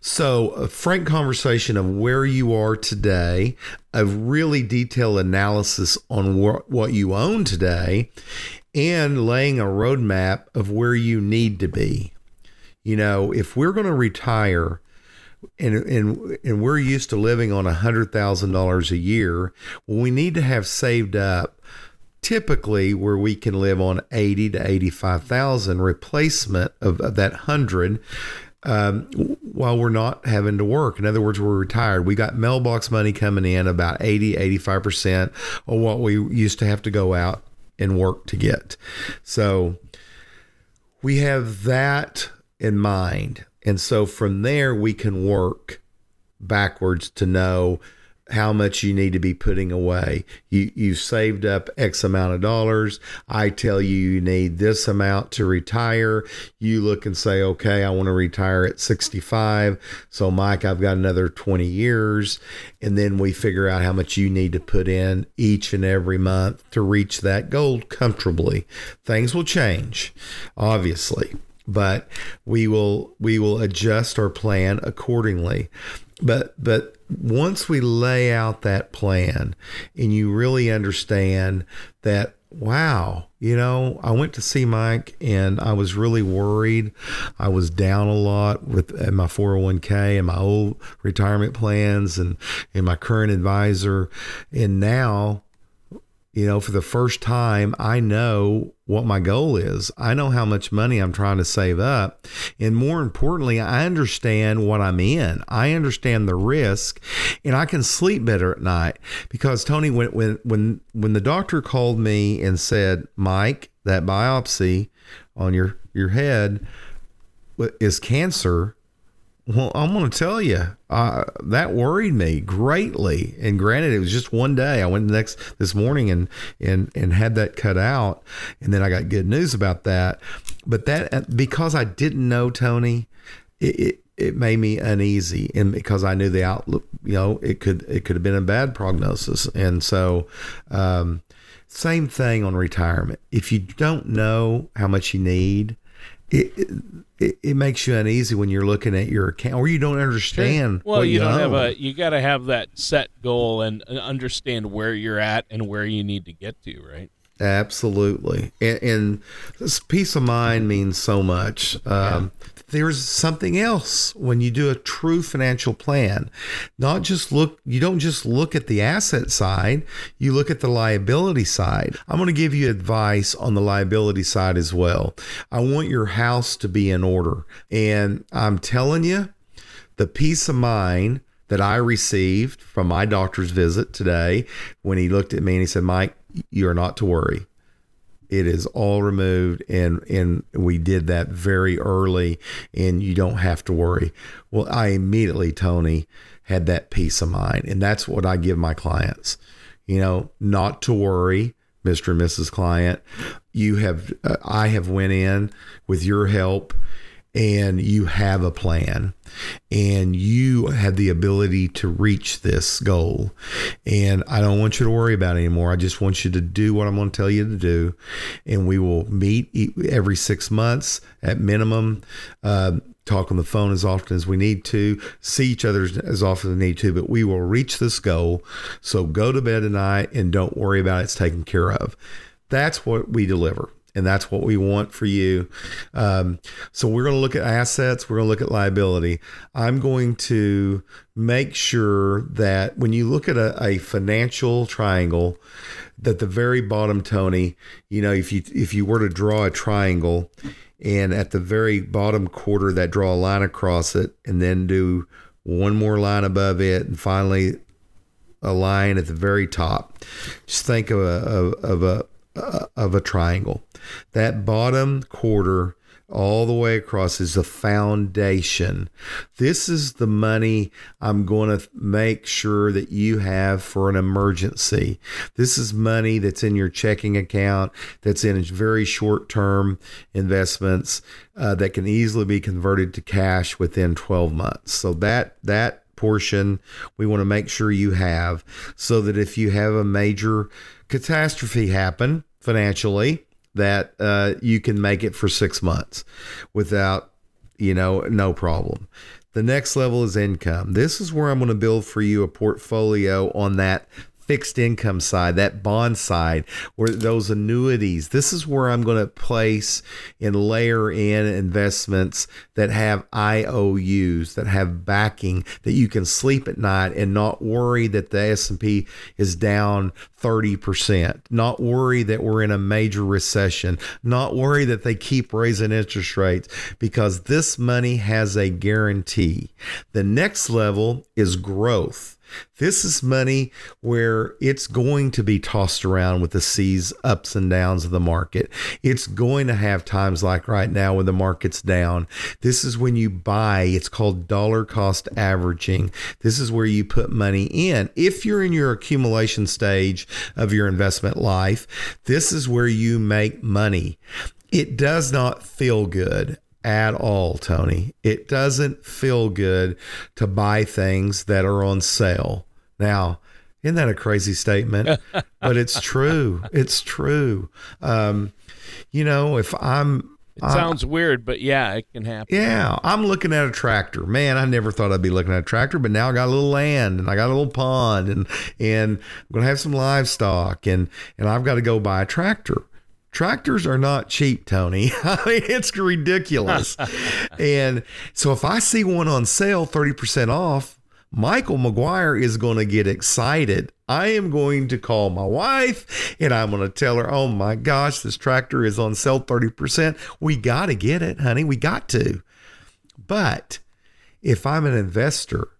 so, 0.00 0.50
a 0.50 0.68
frank 0.68 1.06
conversation 1.06 1.76
of 1.76 1.88
where 1.88 2.24
you 2.24 2.52
are 2.52 2.76
today, 2.76 3.56
a 3.94 4.04
really 4.04 4.62
detailed 4.62 5.18
analysis 5.18 5.96
on 6.10 6.42
wh- 6.42 6.70
what 6.70 6.92
you 6.92 7.14
own 7.14 7.44
today, 7.44 8.10
and 8.74 9.26
laying 9.26 9.60
a 9.60 9.64
roadmap 9.64 10.44
of 10.54 10.70
where 10.70 10.94
you 10.94 11.20
need 11.20 11.58
to 11.60 11.68
be. 11.68 12.12
You 12.82 12.96
know, 12.96 13.32
if 13.32 13.56
we're 13.56 13.72
going 13.72 13.86
to 13.86 13.94
retire, 13.94 14.80
and 15.58 15.74
and 15.74 16.38
and 16.44 16.62
we're 16.62 16.78
used 16.78 17.10
to 17.10 17.16
living 17.16 17.52
on 17.52 17.66
a 17.66 17.74
hundred 17.74 18.12
thousand 18.12 18.52
dollars 18.52 18.90
a 18.90 18.96
year. 18.96 19.52
Well, 19.86 20.00
we 20.00 20.10
need 20.10 20.34
to 20.34 20.42
have 20.42 20.66
saved 20.66 21.16
up 21.16 21.60
typically 22.20 22.94
where 22.94 23.16
we 23.16 23.34
can 23.34 23.60
live 23.60 23.80
on 23.80 24.00
eighty 24.12 24.48
to 24.50 24.70
eighty 24.70 24.90
five 24.90 25.24
thousand 25.24 25.82
replacement 25.82 26.72
of, 26.80 27.00
of 27.00 27.16
that 27.16 27.32
hundred. 27.32 28.00
Um, 28.64 29.10
while 29.40 29.76
we're 29.76 29.88
not 29.88 30.24
having 30.24 30.56
to 30.58 30.64
work. 30.64 31.00
In 31.00 31.04
other 31.04 31.20
words, 31.20 31.40
we're 31.40 31.58
retired. 31.58 32.06
We 32.06 32.14
got 32.14 32.36
mailbox 32.36 32.92
money 32.92 33.12
coming 33.12 33.44
in 33.44 33.66
about 33.66 33.96
80, 34.00 34.34
85% 34.34 35.32
of 35.66 35.80
what 35.80 35.98
we 35.98 36.12
used 36.14 36.60
to 36.60 36.66
have 36.66 36.80
to 36.82 36.90
go 36.92 37.12
out 37.12 37.42
and 37.76 37.98
work 37.98 38.24
to 38.26 38.36
get. 38.36 38.76
So 39.24 39.78
we 41.02 41.18
have 41.18 41.64
that 41.64 42.30
in 42.60 42.78
mind. 42.78 43.44
And 43.64 43.80
so 43.80 44.06
from 44.06 44.42
there, 44.42 44.74
we 44.74 44.94
can 44.94 45.26
work 45.26 45.82
backwards 46.40 47.10
to 47.10 47.26
know 47.26 47.80
how 48.30 48.52
much 48.52 48.82
you 48.82 48.94
need 48.94 49.12
to 49.12 49.18
be 49.18 49.34
putting 49.34 49.70
away. 49.70 50.24
You 50.48 50.70
you've 50.74 50.98
saved 50.98 51.44
up 51.44 51.68
X 51.76 52.02
amount 52.02 52.34
of 52.34 52.40
dollars. 52.40 53.00
I 53.28 53.50
tell 53.50 53.80
you 53.80 53.96
you 53.96 54.20
need 54.20 54.58
this 54.58 54.88
amount 54.88 55.32
to 55.32 55.44
retire. 55.44 56.24
You 56.58 56.80
look 56.80 57.04
and 57.04 57.16
say, 57.16 57.42
okay, 57.42 57.84
I 57.84 57.90
want 57.90 58.06
to 58.06 58.12
retire 58.12 58.64
at 58.64 58.80
65. 58.80 59.78
So 60.08 60.30
Mike, 60.30 60.64
I've 60.64 60.80
got 60.80 60.96
another 60.96 61.28
20 61.28 61.66
years. 61.66 62.38
And 62.80 62.96
then 62.96 63.18
we 63.18 63.32
figure 63.32 63.68
out 63.68 63.82
how 63.82 63.92
much 63.92 64.16
you 64.16 64.30
need 64.30 64.52
to 64.52 64.60
put 64.60 64.88
in 64.88 65.26
each 65.36 65.72
and 65.72 65.84
every 65.84 66.18
month 66.18 66.68
to 66.70 66.80
reach 66.80 67.20
that 67.20 67.50
goal 67.50 67.80
comfortably. 67.82 68.66
Things 69.04 69.34
will 69.34 69.44
change, 69.44 70.14
obviously 70.56 71.34
but 71.72 72.08
we 72.44 72.68
will 72.68 73.14
we 73.18 73.38
will 73.38 73.60
adjust 73.60 74.18
our 74.18 74.30
plan 74.30 74.80
accordingly. 74.82 75.68
But 76.20 76.54
but 76.62 76.96
once 77.20 77.68
we 77.68 77.80
lay 77.80 78.32
out 78.32 78.62
that 78.62 78.92
plan 78.92 79.54
and 79.96 80.14
you 80.14 80.32
really 80.32 80.70
understand 80.70 81.64
that 82.02 82.34
wow 82.50 83.26
you 83.38 83.56
know 83.56 83.98
i 84.02 84.10
went 84.10 84.32
to 84.34 84.40
see 84.42 84.64
mike 84.64 85.16
and 85.20 85.58
i 85.60 85.72
was 85.72 85.94
really 85.94 86.22
worried. 86.22 86.92
I 87.38 87.48
was 87.48 87.70
down 87.70 88.08
a 88.08 88.14
lot 88.14 88.68
with 88.68 88.92
my 89.10 89.26
401k 89.26 90.18
and 90.18 90.26
my 90.26 90.36
old 90.36 90.80
retirement 91.02 91.54
plans 91.54 92.18
and 92.18 92.36
and 92.74 92.84
my 92.84 92.96
current 92.96 93.32
advisor. 93.32 94.10
And 94.52 94.78
now 94.78 95.42
you 96.32 96.46
know, 96.46 96.60
for 96.60 96.70
the 96.70 96.80
first 96.80 97.20
time, 97.20 97.74
I 97.78 98.00
know 98.00 98.72
what 98.86 99.04
my 99.04 99.20
goal 99.20 99.56
is. 99.56 99.90
I 99.98 100.14
know 100.14 100.30
how 100.30 100.46
much 100.46 100.72
money 100.72 100.98
I'm 100.98 101.12
trying 101.12 101.36
to 101.36 101.44
save 101.44 101.78
up. 101.78 102.26
And 102.58 102.74
more 102.74 103.02
importantly, 103.02 103.60
I 103.60 103.84
understand 103.84 104.66
what 104.66 104.80
I'm 104.80 104.98
in. 104.98 105.44
I 105.48 105.72
understand 105.72 106.26
the 106.26 106.34
risk 106.34 107.02
and 107.44 107.54
I 107.54 107.66
can 107.66 107.82
sleep 107.82 108.24
better 108.24 108.52
at 108.52 108.62
night 108.62 108.98
because 109.28 109.62
Tony, 109.62 109.90
when, 109.90 110.08
when, 110.08 110.38
when, 110.42 110.80
when 110.94 111.12
the 111.12 111.20
doctor 111.20 111.60
called 111.60 111.98
me 111.98 112.42
and 112.42 112.58
said, 112.58 113.06
Mike, 113.14 113.70
that 113.84 114.06
biopsy 114.06 114.88
on 115.36 115.52
your, 115.52 115.76
your 115.92 116.10
head 116.10 116.66
is 117.58 118.00
cancer, 118.00 118.74
well, 119.46 119.72
I'm 119.74 119.92
going 119.92 120.08
to 120.08 120.18
tell 120.18 120.40
you, 120.40 120.76
uh, 120.88 121.24
that 121.42 121.72
worried 121.72 122.14
me 122.14 122.40
greatly. 122.40 123.34
And 123.40 123.58
granted, 123.58 123.92
it 123.92 123.98
was 123.98 124.12
just 124.12 124.32
one 124.32 124.54
day. 124.54 124.82
I 124.82 124.86
went 124.86 125.08
the 125.08 125.14
next 125.14 125.58
this 125.58 125.74
morning 125.74 126.10
and 126.10 126.28
and 126.60 126.90
and 126.94 127.12
had 127.12 127.34
that 127.34 127.56
cut 127.56 127.76
out, 127.76 128.22
and 128.60 128.72
then 128.72 128.82
I 128.82 128.88
got 128.88 129.08
good 129.08 129.26
news 129.26 129.52
about 129.52 129.84
that. 129.84 130.20
But 130.64 130.86
that 130.86 131.12
uh, 131.12 131.22
because 131.34 131.74
I 131.74 131.84
didn't 131.84 132.28
know 132.28 132.50
Tony, 132.50 133.08
it, 133.58 133.80
it 133.80 133.98
it 134.16 134.36
made 134.36 134.58
me 134.58 134.78
uneasy 134.78 135.50
and 135.54 135.72
because 135.72 136.04
I 136.04 136.14
knew 136.14 136.28
the 136.28 136.44
outlook, 136.44 136.86
you 137.02 137.14
know, 137.14 137.38
it 137.42 137.60
could 137.60 137.82
it 137.88 138.04
could 138.04 138.14
have 138.14 138.22
been 138.22 138.34
a 138.34 138.40
bad 138.40 138.74
prognosis. 138.74 139.46
And 139.46 139.82
so 139.82 140.28
um, 140.70 141.22
same 141.66 142.06
thing 142.06 142.44
on 142.44 142.54
retirement. 142.54 143.20
If 143.30 143.50
you 143.50 143.58
don't 143.58 144.06
know 144.06 144.68
how 144.76 144.86
much 144.86 145.14
you 145.14 145.20
need, 145.20 145.76
it, 146.30 146.52
it, 147.22 147.38
it 147.42 147.54
makes 147.54 147.86
you 147.86 147.96
uneasy 147.96 148.34
when 148.34 148.48
you're 148.48 148.66
looking 148.66 148.94
at 148.94 149.08
your 149.08 149.28
account 149.28 149.54
or 149.54 149.68
you 149.68 149.78
don't 149.78 149.98
understand. 149.98 150.82
Sure. 150.82 150.92
Well, 150.92 151.04
you, 151.04 151.14
you, 151.14 151.18
don't 151.20 151.32
own. 151.32 151.40
have 151.40 151.52
a 151.54 151.80
you 151.80 151.94
got 151.94 152.10
to 152.10 152.20
have 152.20 152.46
that 152.46 152.68
set 152.74 153.08
goal 153.22 153.62
and 153.62 153.82
understand 153.82 154.72
where 154.72 154.94
you're 154.94 155.18
at 155.18 155.46
and 155.50 155.68
where 155.68 155.84
you 155.84 156.04
need 156.04 156.24
to 156.26 156.32
get 156.32 156.62
to, 156.64 156.82
right? 156.82 157.10
Absolutely, 157.40 158.52
and, 158.60 158.82
and 158.82 159.22
peace 159.88 160.14
of 160.14 160.22
mind 160.22 160.68
means 160.68 160.98
so 160.98 161.22
much. 161.22 161.76
Um, 161.86 162.30
yeah 162.34 162.48
there's 162.72 163.02
something 163.02 163.58
else 163.58 164.14
when 164.16 164.40
you 164.40 164.50
do 164.50 164.70
a 164.70 164.74
true 164.74 165.22
financial 165.22 165.74
plan. 165.74 166.30
Not 166.78 167.02
just 167.02 167.30
look, 167.30 167.60
you 167.64 167.78
don't 167.78 167.98
just 167.98 168.26
look 168.26 168.56
at 168.56 168.66
the 168.66 168.80
asset 168.80 169.30
side, 169.30 169.84
you 170.18 170.32
look 170.32 170.50
at 170.50 170.60
the 170.60 170.68
liability 170.68 171.44
side. 171.44 171.96
I'm 172.08 172.16
going 172.16 172.26
to 172.28 172.32
give 172.32 172.54
you 172.54 172.70
advice 172.70 173.34
on 173.34 173.54
the 173.54 173.60
liability 173.60 174.22
side 174.22 174.56
as 174.56 174.72
well. 174.72 175.14
I 175.52 175.60
want 175.60 175.88
your 175.88 176.06
house 176.06 176.56
to 176.56 176.68
be 176.68 176.90
in 176.90 177.04
order. 177.04 177.46
And 177.70 178.24
I'm 178.32 178.58
telling 178.58 179.04
you, 179.04 179.28
the 179.96 180.06
peace 180.06 180.48
of 180.48 180.56
mind 180.56 181.20
that 181.48 181.60
I 181.60 181.76
received 181.76 182.62
from 182.62 182.86
my 182.86 183.04
doctor's 183.04 183.50
visit 183.50 183.92
today 183.92 184.46
when 184.80 184.96
he 184.96 185.10
looked 185.10 185.34
at 185.34 185.42
me 185.42 185.52
and 185.52 185.60
he 185.60 185.66
said, 185.66 185.82
Mike, 185.82 186.16
you're 186.50 186.74
not 186.74 186.96
to 186.96 187.04
worry 187.04 187.46
it 188.32 188.46
is 188.46 188.64
all 188.66 189.02
removed 189.02 189.62
and 189.68 190.02
and 190.08 190.42
we 190.54 190.78
did 190.78 191.06
that 191.06 191.28
very 191.28 191.78
early 191.78 192.40
and 192.72 193.02
you 193.02 193.14
don't 193.14 193.36
have 193.36 193.62
to 193.64 193.72
worry. 193.74 194.10
Well 194.50 194.66
i 194.70 194.88
immediately 194.88 195.52
tony 195.52 196.08
had 196.44 196.64
that 196.66 196.90
peace 196.90 197.20
of 197.20 197.28
mind 197.28 197.66
and 197.66 197.80
that's 197.80 198.08
what 198.08 198.24
i 198.24 198.38
give 198.38 198.56
my 198.56 198.72
clients. 198.72 199.36
You 199.86 200.00
know 200.00 200.30
not 200.40 200.80
to 200.82 200.94
worry 200.94 201.54
mr 201.84 202.12
and 202.12 202.20
mrs 202.20 202.50
client. 202.50 203.02
You 203.52 203.76
have 203.76 204.12
uh, 204.24 204.36
i 204.42 204.68
have 204.68 204.88
went 204.88 205.12
in 205.12 205.50
with 205.86 206.02
your 206.02 206.28
help 206.28 206.72
and 207.34 207.80
you 207.80 208.04
have 208.04 208.42
a 208.42 208.50
plan 208.50 209.14
and 209.70 210.14
you 210.14 210.66
have 210.66 210.96
the 210.96 211.08
ability 211.08 211.66
to 211.68 211.88
reach 211.88 212.42
this 212.42 212.80
goal. 212.80 213.30
And 213.86 214.22
i 214.28 214.40
don't 214.40 214.60
want 214.60 214.78
you 214.78 214.86
to 214.86 214.92
worry 214.92 215.14
about 215.14 215.36
it 215.36 215.40
anymore. 215.40 215.72
I 215.72 215.76
just 215.76 216.00
want 216.00 216.24
you 216.24 216.30
to 216.30 216.40
do 216.40 216.74
what 216.74 216.86
i'm 216.86 216.96
going 216.96 217.10
to 217.10 217.16
tell 217.16 217.30
you 217.30 217.48
to 217.48 217.56
do 217.56 217.94
and 218.44 218.66
we 218.66 218.78
will 218.78 219.10
meet 219.10 219.50
every 219.88 220.16
six 220.16 220.50
months 220.50 221.00
at 221.22 221.38
minimum. 221.38 222.02
Uh, 222.42 222.80
talk 223.04 223.30
on 223.32 223.36
the 223.36 223.44
phone 223.44 223.72
as 223.72 223.84
often 223.84 224.14
as 224.14 224.26
we 224.26 224.36
need 224.36 224.64
to 224.64 225.00
see 225.20 225.46
each 225.46 225.64
other 225.64 225.88
as 226.04 226.22
often 226.22 226.52
as 226.52 226.56
we 226.56 226.66
need 226.66 226.78
to 226.78 226.92
but 226.92 227.08
we 227.08 227.24
will 227.24 227.40
reach 227.40 227.78
this 227.78 227.98
goal. 227.98 228.42
So 228.80 229.04
go 229.04 229.32
to 229.32 229.40
bed 229.40 229.60
tonight 229.60 230.12
and 230.12 230.32
don't 230.32 230.56
worry 230.56 230.80
about 230.80 231.00
it. 231.00 231.04
It's 231.04 231.14
taken 231.14 231.44
care 231.44 231.72
of. 231.72 231.96
That's 232.50 232.84
what 232.84 233.08
we 233.08 233.24
deliver 233.24 233.70
and 233.94 234.06
that's 234.06 234.30
what 234.30 234.42
we 234.42 234.56
want 234.56 234.92
for 234.92 235.06
you. 235.06 235.48
Um, 235.94 236.38
so 236.72 236.88
we're 236.88 237.04
going 237.04 237.16
to 237.16 237.20
look 237.20 237.36
at 237.36 237.42
assets. 237.42 238.08
We're 238.08 238.16
going 238.18 238.26
to 238.26 238.30
look 238.30 238.40
at 238.40 238.50
liability. 238.50 239.20
I'm 239.54 239.80
going 239.80 240.16
to 240.16 240.82
make 241.14 241.54
sure 241.54 242.22
that 242.22 242.78
when 242.78 242.92
you 242.92 243.08
look 243.08 243.28
at 243.28 243.36
a, 243.36 243.62
a 243.62 243.78
financial 243.78 244.66
triangle, 244.66 245.36
that 245.98 246.18
the 246.18 246.26
very 246.26 246.60
bottom, 246.60 247.02
Tony, 247.02 247.56
you 247.88 248.02
know, 248.02 248.12
if 248.12 248.32
you 248.32 248.42
if 248.54 248.74
you 248.74 248.84
were 248.84 248.98
to 248.98 249.08
draw 249.08 249.44
a 249.44 249.50
triangle, 249.50 250.30
and 250.82 251.12
at 251.14 251.30
the 251.30 251.40
very 251.40 251.80
bottom 251.80 252.26
quarter, 252.26 252.72
that 252.72 252.90
draw 252.90 253.12
a 253.12 253.16
line 253.16 253.42
across 253.42 253.94
it, 253.94 254.14
and 254.24 254.42
then 254.42 254.66
do 254.66 255.06
one 255.44 255.76
more 255.76 255.98
line 255.98 256.24
above 256.24 256.60
it, 256.60 256.86
and 256.86 256.98
finally 256.98 257.56
a 258.42 258.52
line 258.52 258.98
at 258.98 259.06
the 259.06 259.14
very 259.14 259.46
top. 259.46 259.98
Just 260.46 260.66
think 260.66 260.90
of 260.90 260.98
a 260.98 261.02
of, 261.02 261.52
of 261.64 261.82
a 261.82 262.06
of 262.76 262.94
a 262.94 263.00
triangle. 263.00 263.62
That 264.12 264.44
bottom 264.44 265.02
quarter 265.04 265.76
all 266.12 266.46
the 266.46 266.52
way 266.52 266.76
across 266.76 267.20
is 267.20 267.34
the 267.34 267.42
foundation. 267.42 268.88
This 269.38 269.68
is 269.68 269.94
the 269.94 270.06
money 270.06 270.70
I'm 271.00 271.24
going 271.24 271.58
to 271.58 271.68
make 271.74 272.26
sure 272.26 272.70
that 272.70 272.90
you 272.92 273.18
have 273.18 273.62
for 273.62 273.88
an 273.88 273.96
emergency. 273.96 275.00
This 275.36 275.56
is 275.56 275.72
money 275.72 276.18
that's 276.18 276.44
in 276.44 276.54
your 276.54 276.68
checking 276.68 277.16
account, 277.16 277.72
that's 278.02 278.24
in 278.24 278.42
very 278.44 278.84
short 278.84 279.28
term 279.28 279.78
investments 280.12 281.00
uh, 281.36 281.54
that 281.56 281.72
can 281.72 281.86
easily 281.86 282.26
be 282.26 282.40
converted 282.40 282.92
to 282.94 283.00
cash 283.00 283.58
within 283.58 283.94
12 283.94 284.32
months. 284.32 284.72
So 284.72 284.92
that, 284.94 285.36
that, 285.42 285.78
portion 285.94 286.58
we 286.96 287.06
want 287.06 287.20
to 287.20 287.24
make 287.24 287.48
sure 287.48 287.70
you 287.70 287.92
have 287.92 288.44
so 288.74 289.00
that 289.00 289.16
if 289.16 289.38
you 289.38 289.50
have 289.50 289.72
a 289.72 289.84
major 289.84 290.50
catastrophe 290.88 291.68
happen 291.68 292.24
financially 292.40 293.24
that 293.54 293.94
uh, 293.98 294.34
you 294.40 294.60
can 294.60 294.80
make 294.80 295.04
it 295.04 295.14
for 295.14 295.28
six 295.28 295.62
months 295.62 296.04
without, 296.52 297.10
you 297.58 297.74
know, 297.74 298.00
no 298.00 298.32
problem. 298.32 298.88
The 299.32 299.42
next 299.42 299.76
level 299.76 300.04
is 300.04 300.16
income. 300.16 300.72
This 300.74 301.00
is 301.00 301.12
where 301.12 301.30
I'm 301.30 301.38
going 301.38 301.48
to 301.48 301.54
build 301.54 301.86
for 301.86 302.02
you 302.02 302.22
a 302.22 302.28
portfolio 302.28 303.30
on 303.32 303.56
that 303.56 303.88
fixed 304.32 304.58
income 304.58 304.98
side, 304.98 305.36
that 305.36 305.62
bond 305.62 305.98
side, 305.98 306.42
or 306.78 306.88
those 306.88 307.28
annuities, 307.28 308.08
this 308.08 308.32
is 308.32 308.46
where 308.46 308.70
I'm 308.70 308.80
going 308.80 308.96
to 308.96 309.06
place 309.06 309.82
and 310.22 310.34
layer 310.34 310.90
in 310.90 311.26
investments 311.26 312.26
that 312.54 312.70
have 312.70 313.04
IOUs, 313.14 314.34
that 314.36 314.46
have 314.46 314.86
backing, 314.86 315.44
that 315.64 315.72
you 315.72 315.86
can 315.86 316.06
sleep 316.06 316.48
at 316.48 316.56
night 316.56 316.96
and 316.96 317.12
not 317.12 317.42
worry 317.42 317.86
that 317.88 318.08
the 318.08 318.20
S&P 318.20 318.86
is 319.18 319.36
down 319.36 319.92
30%, 320.18 321.20
not 321.28 321.60
worry 321.60 322.02
that 322.02 322.22
we're 322.22 322.42
in 322.42 322.50
a 322.50 322.56
major 322.56 323.04
recession, 323.04 323.78
not 324.02 324.34
worry 324.34 324.64
that 324.64 324.82
they 324.82 324.94
keep 324.94 325.34
raising 325.34 325.72
interest 325.72 326.16
rates 326.16 326.48
because 326.78 327.24
this 327.24 327.58
money 327.58 327.96
has 327.96 328.34
a 328.34 328.48
guarantee. 328.48 329.50
The 329.92 330.04
next 330.04 330.48
level 330.48 331.04
is 331.16 331.36
growth. 331.36 332.16
This 332.58 332.84
is 332.84 333.02
money 333.02 333.52
where 333.80 334.34
it's 334.40 334.66
going 334.66 335.10
to 335.12 335.22
be 335.22 335.38
tossed 335.38 335.84
around 335.84 336.20
with 336.20 336.32
the 336.32 336.40
seas 336.40 336.92
ups 337.04 337.34
and 337.34 337.50
downs 337.50 337.84
of 337.84 337.90
the 337.90 338.00
market. 338.00 338.50
It's 338.82 339.06
going 339.06 339.46
to 339.46 339.54
have 339.54 339.84
times 339.84 340.22
like 340.22 340.48
right 340.48 340.70
now 340.70 340.94
when 340.94 341.06
the 341.06 341.12
market's 341.12 341.62
down. 341.62 342.06
This 342.40 342.64
is 342.64 342.78
when 342.78 342.96
you 342.96 343.10
buy, 343.10 343.62
it's 343.62 343.88
called 343.88 344.28
dollar 344.28 344.64
cost 344.64 345.08
averaging. 345.16 345.90
This 346.20 346.38
is 346.38 346.52
where 346.52 346.66
you 346.66 346.84
put 346.84 347.10
money 347.10 347.44
in. 347.44 347.90
If 347.96 348.24
you're 348.24 348.42
in 348.42 348.52
your 348.52 348.72
accumulation 348.72 349.46
stage 349.46 350.06
of 350.36 350.52
your 350.52 350.68
investment 350.68 351.16
life, 351.16 351.98
this 352.04 352.32
is 352.32 352.48
where 352.48 352.66
you 352.66 352.98
make 352.98 353.42
money. 353.42 353.98
It 354.50 354.76
does 354.76 355.12
not 355.12 355.42
feel 355.42 355.86
good 355.86 356.38
at 356.64 356.94
all, 356.94 357.38
Tony. 357.38 357.94
It 358.02 358.28
doesn't 358.28 358.84
feel 358.84 359.28
good 359.28 359.76
to 360.16 360.26
buy 360.26 360.64
things 360.64 361.24
that 361.24 361.44
are 361.44 361.64
on 361.64 361.80
sale. 361.80 362.46
Now, 362.78 363.20
isn't 363.62 363.76
that 363.76 363.88
a 363.88 363.94
crazy 363.94 364.34
statement? 364.34 365.00
but 365.40 365.56
it's 365.56 365.80
true. 365.80 366.42
It's 366.52 366.80
true. 366.80 367.48
Um, 367.80 368.32
you 368.90 369.04
know, 369.04 369.36
if 369.38 369.54
I'm 369.62 370.12
it 370.36 370.50
sounds 370.50 370.84
weird, 370.84 371.26
but 371.26 371.42
yeah, 371.42 371.74
it 371.74 371.86
can 371.92 372.06
happen. 372.06 372.34
Yeah, 372.34 372.78
I'm 372.82 373.04
looking 373.04 373.34
at 373.34 373.46
a 373.46 373.50
tractor. 373.50 374.06
Man, 374.06 374.38
I 374.38 374.46
never 374.46 374.72
thought 374.72 374.90
I'd 374.90 375.02
be 375.02 375.10
looking 375.10 375.32
at 375.32 375.40
a 375.40 375.42
tractor, 375.42 375.78
but 375.78 375.90
now 375.90 376.08
I 376.08 376.12
got 376.12 376.26
a 376.26 376.30
little 376.30 376.48
land 376.48 377.00
and 377.00 377.10
I 377.10 377.16
got 377.16 377.26
a 377.26 377.34
little 377.34 377.52
pond 377.52 378.08
and 378.08 378.26
and 378.58 378.98
I'm 378.98 379.34
gonna 379.34 379.46
have 379.46 379.60
some 379.60 379.72
livestock 379.72 380.66
and 380.66 380.88
and 381.18 381.28
I've 381.28 381.44
got 381.44 381.56
to 381.56 381.62
go 381.62 381.78
buy 381.78 382.02
a 382.02 382.06
tractor. 382.06 382.62
Tractors 383.12 383.66
are 383.66 383.78
not 383.78 384.08
cheap, 384.08 384.46
Tony. 384.46 384.90
I 385.04 385.16
mean, 385.26 385.42
it's 385.44 385.76
ridiculous. 385.76 386.76
and 387.38 387.82
so 388.14 388.32
if 388.32 388.44
I 388.44 388.58
see 388.58 388.82
one 388.82 389.06
on 389.06 389.26
sale, 389.26 389.66
30% 389.66 390.28
off, 390.28 390.80
Michael 391.14 391.58
McGuire 391.58 392.20
is 392.20 392.38
going 392.38 392.56
to 392.56 392.64
get 392.64 392.86
excited. 392.86 393.70
I 393.86 394.08
am 394.08 394.30
going 394.30 394.66
to 394.68 394.78
call 394.78 395.10
my 395.10 395.26
wife 395.26 396.16
and 396.18 396.32
I'm 396.32 396.50
going 396.50 396.62
to 396.62 396.70
tell 396.70 396.96
her, 396.96 397.12
oh 397.12 397.28
my 397.28 397.54
gosh, 397.54 398.00
this 398.00 398.16
tractor 398.16 398.64
is 398.64 398.78
on 398.78 398.94
sale 398.94 399.20
30%. 399.20 399.98
We 400.18 400.36
got 400.36 400.66
to 400.66 400.74
get 400.74 401.02
it, 401.02 401.20
honey. 401.20 401.44
We 401.44 401.56
got 401.56 401.90
to. 401.90 402.22
But 403.06 403.58
if 404.22 404.46
I'm 404.46 404.64
an 404.64 404.74
investor 404.74 405.50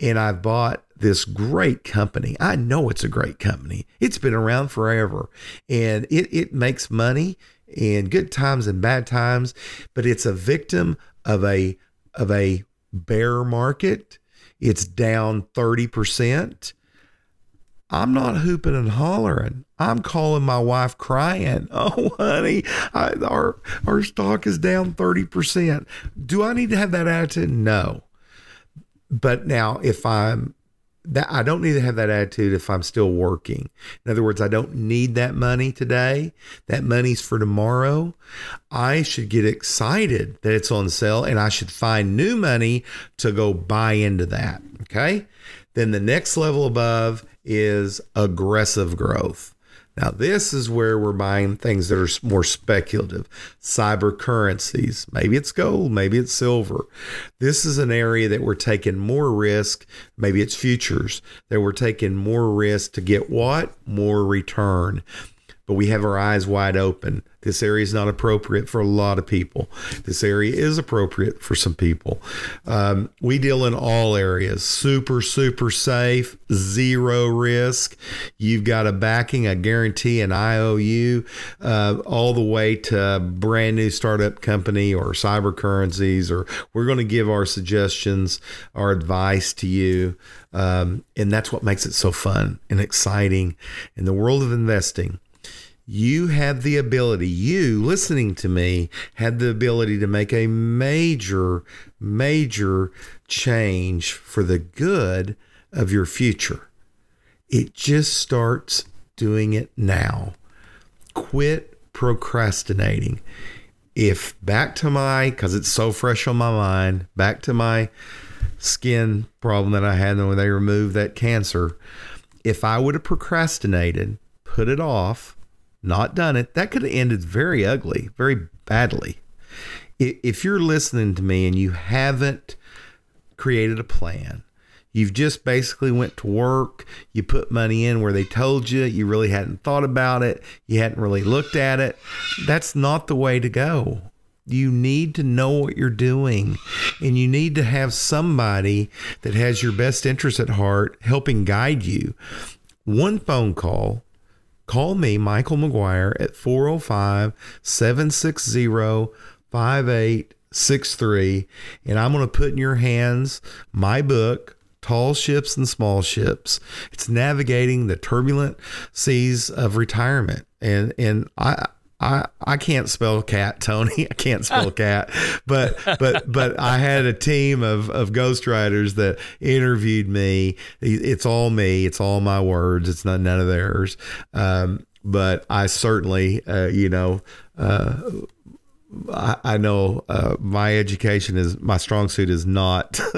and 0.00 0.18
I've 0.18 0.42
bought 0.42 0.82
this 0.98 1.24
great 1.24 1.84
company. 1.84 2.36
I 2.40 2.56
know 2.56 2.88
it's 2.88 3.04
a 3.04 3.08
great 3.08 3.38
company. 3.38 3.86
It's 4.00 4.18
been 4.18 4.34
around 4.34 4.68
forever 4.68 5.30
and 5.68 6.04
it, 6.10 6.28
it 6.32 6.52
makes 6.52 6.90
money 6.90 7.36
in 7.66 8.08
good 8.08 8.32
times 8.32 8.66
and 8.66 8.80
bad 8.80 9.06
times, 9.06 9.54
but 9.94 10.06
it's 10.06 10.26
a 10.26 10.32
victim 10.32 10.96
of 11.24 11.44
a 11.44 11.76
of 12.14 12.30
a 12.30 12.64
bear 12.92 13.44
market. 13.44 14.18
It's 14.60 14.84
down 14.84 15.42
30%. 15.54 16.72
I'm 17.90 18.12
not 18.12 18.38
hooping 18.38 18.74
and 18.74 18.90
hollering. 18.90 19.64
I'm 19.78 20.00
calling 20.00 20.42
my 20.42 20.58
wife 20.58 20.98
crying. 20.98 21.68
Oh, 21.72 22.14
honey, 22.18 22.64
I, 22.92 23.14
our 23.24 23.60
our 23.86 24.02
stock 24.02 24.46
is 24.46 24.58
down 24.58 24.94
30%. 24.94 25.86
Do 26.26 26.42
I 26.42 26.52
need 26.52 26.70
to 26.70 26.76
have 26.76 26.90
that 26.90 27.06
attitude? 27.06 27.50
No. 27.50 28.02
But 29.10 29.46
now 29.46 29.78
if 29.82 30.04
I'm 30.04 30.54
that 31.10 31.26
I 31.30 31.42
don't 31.42 31.62
need 31.62 31.72
to 31.72 31.80
have 31.80 31.96
that 31.96 32.10
attitude 32.10 32.52
if 32.52 32.68
I'm 32.68 32.82
still 32.82 33.10
working. 33.10 33.70
In 34.04 34.12
other 34.12 34.22
words, 34.22 34.40
I 34.40 34.48
don't 34.48 34.74
need 34.74 35.14
that 35.14 35.34
money 35.34 35.72
today. 35.72 36.32
That 36.66 36.84
money's 36.84 37.20
for 37.20 37.38
tomorrow. 37.38 38.14
I 38.70 39.02
should 39.02 39.30
get 39.30 39.46
excited 39.46 40.38
that 40.42 40.52
it's 40.52 40.70
on 40.70 40.90
sale 40.90 41.24
and 41.24 41.40
I 41.40 41.48
should 41.48 41.70
find 41.70 42.16
new 42.16 42.36
money 42.36 42.84
to 43.16 43.32
go 43.32 43.54
buy 43.54 43.94
into 43.94 44.26
that. 44.26 44.62
Okay. 44.82 45.26
Then 45.74 45.92
the 45.92 46.00
next 46.00 46.36
level 46.36 46.66
above 46.66 47.24
is 47.44 48.00
aggressive 48.14 48.96
growth. 48.96 49.54
Now, 50.00 50.12
this 50.12 50.54
is 50.54 50.70
where 50.70 50.96
we're 50.96 51.12
buying 51.12 51.56
things 51.56 51.88
that 51.88 51.98
are 51.98 52.26
more 52.26 52.44
speculative, 52.44 53.28
cyber 53.60 54.16
currencies. 54.16 55.06
Maybe 55.10 55.36
it's 55.36 55.50
gold, 55.50 55.90
maybe 55.90 56.18
it's 56.18 56.32
silver. 56.32 56.86
This 57.40 57.64
is 57.64 57.78
an 57.78 57.90
area 57.90 58.28
that 58.28 58.42
we're 58.42 58.54
taking 58.54 58.96
more 58.96 59.32
risk. 59.32 59.86
Maybe 60.16 60.40
it's 60.40 60.54
futures 60.54 61.20
that 61.48 61.62
we're 61.62 61.72
taking 61.72 62.14
more 62.14 62.54
risk 62.54 62.92
to 62.92 63.00
get 63.00 63.28
what? 63.28 63.74
More 63.86 64.24
return. 64.24 65.02
but 65.66 65.74
we 65.74 65.88
have 65.88 66.04
our 66.04 66.18
eyes 66.18 66.46
wide 66.46 66.76
open. 66.76 67.22
This 67.42 67.62
area 67.62 67.84
is 67.84 67.94
not 67.94 68.08
appropriate 68.08 68.68
for 68.68 68.80
a 68.80 68.86
lot 68.86 69.18
of 69.18 69.26
people. 69.26 69.68
This 70.04 70.24
area 70.24 70.52
is 70.52 70.76
appropriate 70.76 71.40
for 71.40 71.54
some 71.54 71.74
people. 71.74 72.20
Um, 72.66 73.10
we 73.20 73.38
deal 73.38 73.64
in 73.64 73.74
all 73.74 74.16
areas 74.16 74.64
super, 74.64 75.22
super 75.22 75.70
safe, 75.70 76.36
zero 76.52 77.26
risk. 77.26 77.96
You've 78.38 78.64
got 78.64 78.88
a 78.88 78.92
backing, 78.92 79.46
a 79.46 79.54
guarantee, 79.54 80.20
an 80.20 80.32
IOU, 80.32 81.24
uh, 81.60 81.98
all 82.06 82.34
the 82.34 82.42
way 82.42 82.74
to 82.74 83.20
brand 83.20 83.76
new 83.76 83.90
startup 83.90 84.40
company 84.40 84.92
or 84.92 85.12
cyber 85.12 85.56
currencies, 85.56 86.32
or 86.32 86.44
we're 86.72 86.86
going 86.86 86.98
to 86.98 87.04
give 87.04 87.30
our 87.30 87.46
suggestions, 87.46 88.40
our 88.74 88.90
advice 88.90 89.52
to 89.54 89.66
you. 89.68 90.16
Um, 90.52 91.04
and 91.16 91.30
that's 91.30 91.52
what 91.52 91.62
makes 91.62 91.86
it 91.86 91.92
so 91.92 92.10
fun 92.10 92.58
and 92.68 92.80
exciting 92.80 93.54
in 93.96 94.06
the 94.06 94.12
world 94.12 94.42
of 94.42 94.50
investing 94.50 95.20
you 95.90 96.26
have 96.26 96.62
the 96.62 96.76
ability, 96.76 97.26
you 97.26 97.82
listening 97.82 98.34
to 98.34 98.46
me, 98.46 98.90
had 99.14 99.38
the 99.38 99.48
ability 99.48 99.98
to 99.98 100.06
make 100.06 100.34
a 100.34 100.46
major, 100.46 101.64
major 101.98 102.92
change 103.26 104.12
for 104.12 104.42
the 104.42 104.58
good 104.58 105.34
of 105.72 105.90
your 105.90 106.04
future. 106.04 106.68
It 107.48 107.72
just 107.72 108.18
starts 108.18 108.84
doing 109.16 109.54
it 109.54 109.70
now. 109.78 110.34
Quit 111.14 111.92
procrastinating. 111.94 113.20
If 113.94 114.36
back 114.44 114.76
to 114.76 114.90
my, 114.90 115.30
because 115.30 115.54
it's 115.54 115.68
so 115.68 115.90
fresh 115.90 116.28
on 116.28 116.36
my 116.36 116.50
mind, 116.50 117.06
back 117.16 117.40
to 117.42 117.54
my 117.54 117.88
skin 118.58 119.26
problem 119.40 119.72
that 119.72 119.84
I 119.84 119.94
had 119.94 120.18
when 120.18 120.36
they 120.36 120.50
removed 120.50 120.92
that 120.96 121.14
cancer, 121.14 121.78
if 122.44 122.62
I 122.62 122.78
would 122.78 122.94
have 122.94 123.04
procrastinated, 123.04 124.18
put 124.44 124.68
it 124.68 124.80
off, 124.80 125.34
not 125.82 126.14
done 126.14 126.36
it, 126.36 126.54
that 126.54 126.70
could 126.70 126.82
have 126.82 126.92
ended 126.92 127.24
very 127.24 127.64
ugly, 127.64 128.10
very 128.16 128.48
badly. 128.64 129.18
If 129.98 130.44
you're 130.44 130.60
listening 130.60 131.14
to 131.16 131.22
me 131.22 131.46
and 131.46 131.56
you 131.56 131.70
haven't 131.70 132.56
created 133.36 133.78
a 133.78 133.84
plan, 133.84 134.44
you've 134.92 135.12
just 135.12 135.44
basically 135.44 135.90
went 135.90 136.16
to 136.18 136.26
work, 136.26 136.86
you 137.12 137.22
put 137.22 137.50
money 137.50 137.84
in 137.84 138.00
where 138.00 138.12
they 138.12 138.24
told 138.24 138.70
you, 138.70 138.84
you 138.84 139.06
really 139.06 139.28
hadn't 139.28 139.62
thought 139.62 139.84
about 139.84 140.22
it, 140.22 140.42
you 140.66 140.80
hadn't 140.80 141.00
really 141.00 141.22
looked 141.22 141.56
at 141.56 141.80
it, 141.80 141.98
that's 142.46 142.74
not 142.74 143.06
the 143.06 143.16
way 143.16 143.40
to 143.40 143.48
go. 143.48 144.02
You 144.46 144.70
need 144.70 145.14
to 145.16 145.22
know 145.22 145.50
what 145.50 145.76
you're 145.76 145.90
doing, 145.90 146.56
and 147.02 147.18
you 147.18 147.28
need 147.28 147.54
to 147.56 147.64
have 147.64 147.92
somebody 147.92 148.88
that 149.20 149.34
has 149.34 149.62
your 149.62 149.72
best 149.72 150.06
interest 150.06 150.40
at 150.40 150.50
heart 150.50 150.96
helping 151.02 151.44
guide 151.44 151.84
you. 151.84 152.14
One 152.84 153.18
phone 153.18 153.52
call 153.52 154.02
Call 154.68 154.94
me, 154.94 155.18
Michael 155.18 155.56
McGuire, 155.56 156.12
at 156.20 156.36
405 156.36 157.32
760 157.62 158.66
5863, 159.50 161.48
and 161.86 161.98
I'm 161.98 162.12
going 162.12 162.22
to 162.22 162.30
put 162.30 162.50
in 162.50 162.58
your 162.58 162.74
hands 162.74 163.40
my 163.72 164.02
book, 164.02 164.58
Tall 164.82 165.14
Ships 165.14 165.56
and 165.56 165.66
Small 165.66 166.02
Ships. 166.02 166.60
It's 166.92 167.08
navigating 167.08 167.86
the 167.86 167.96
turbulent 167.96 168.58
seas 168.92 169.48
of 169.48 169.78
retirement. 169.78 170.46
And, 170.60 170.92
and 170.98 171.30
I, 171.38 171.64
I, 172.00 172.26
I 172.40 172.56
can't 172.56 172.88
spell 172.88 173.22
cat, 173.22 173.60
Tony. 173.60 174.06
I 174.10 174.14
can't 174.14 174.44
spell 174.44 174.70
cat, 174.70 175.10
but 175.46 175.78
but 175.98 176.30
but 176.30 176.58
I 176.58 176.78
had 176.78 177.06
a 177.06 177.12
team 177.12 177.62
of 177.62 177.90
of 177.90 178.10
ghostwriters 178.10 178.94
that 178.94 179.18
interviewed 179.40 180.08
me. 180.08 180.56
It's 180.80 181.26
all 181.26 181.50
me. 181.50 181.86
It's 181.86 182.00
all 182.00 182.20
my 182.20 182.40
words. 182.40 182.88
It's 182.88 183.04
not 183.04 183.20
none 183.20 183.40
of 183.40 183.48
theirs. 183.48 183.96
Um, 184.32 184.86
but 185.04 185.44
I 185.48 185.66
certainly, 185.66 186.44
uh, 186.46 186.66
you 186.66 186.88
know, 186.88 187.22
uh, 187.56 188.10
I, 189.12 189.58
know 189.58 190.02
uh, 190.08 190.36
my 190.38 190.78
education 190.78 191.36
is 191.36 191.60
my 191.60 191.76
strong 191.76 192.08
suit 192.08 192.30
is 192.30 192.46
not 192.46 192.98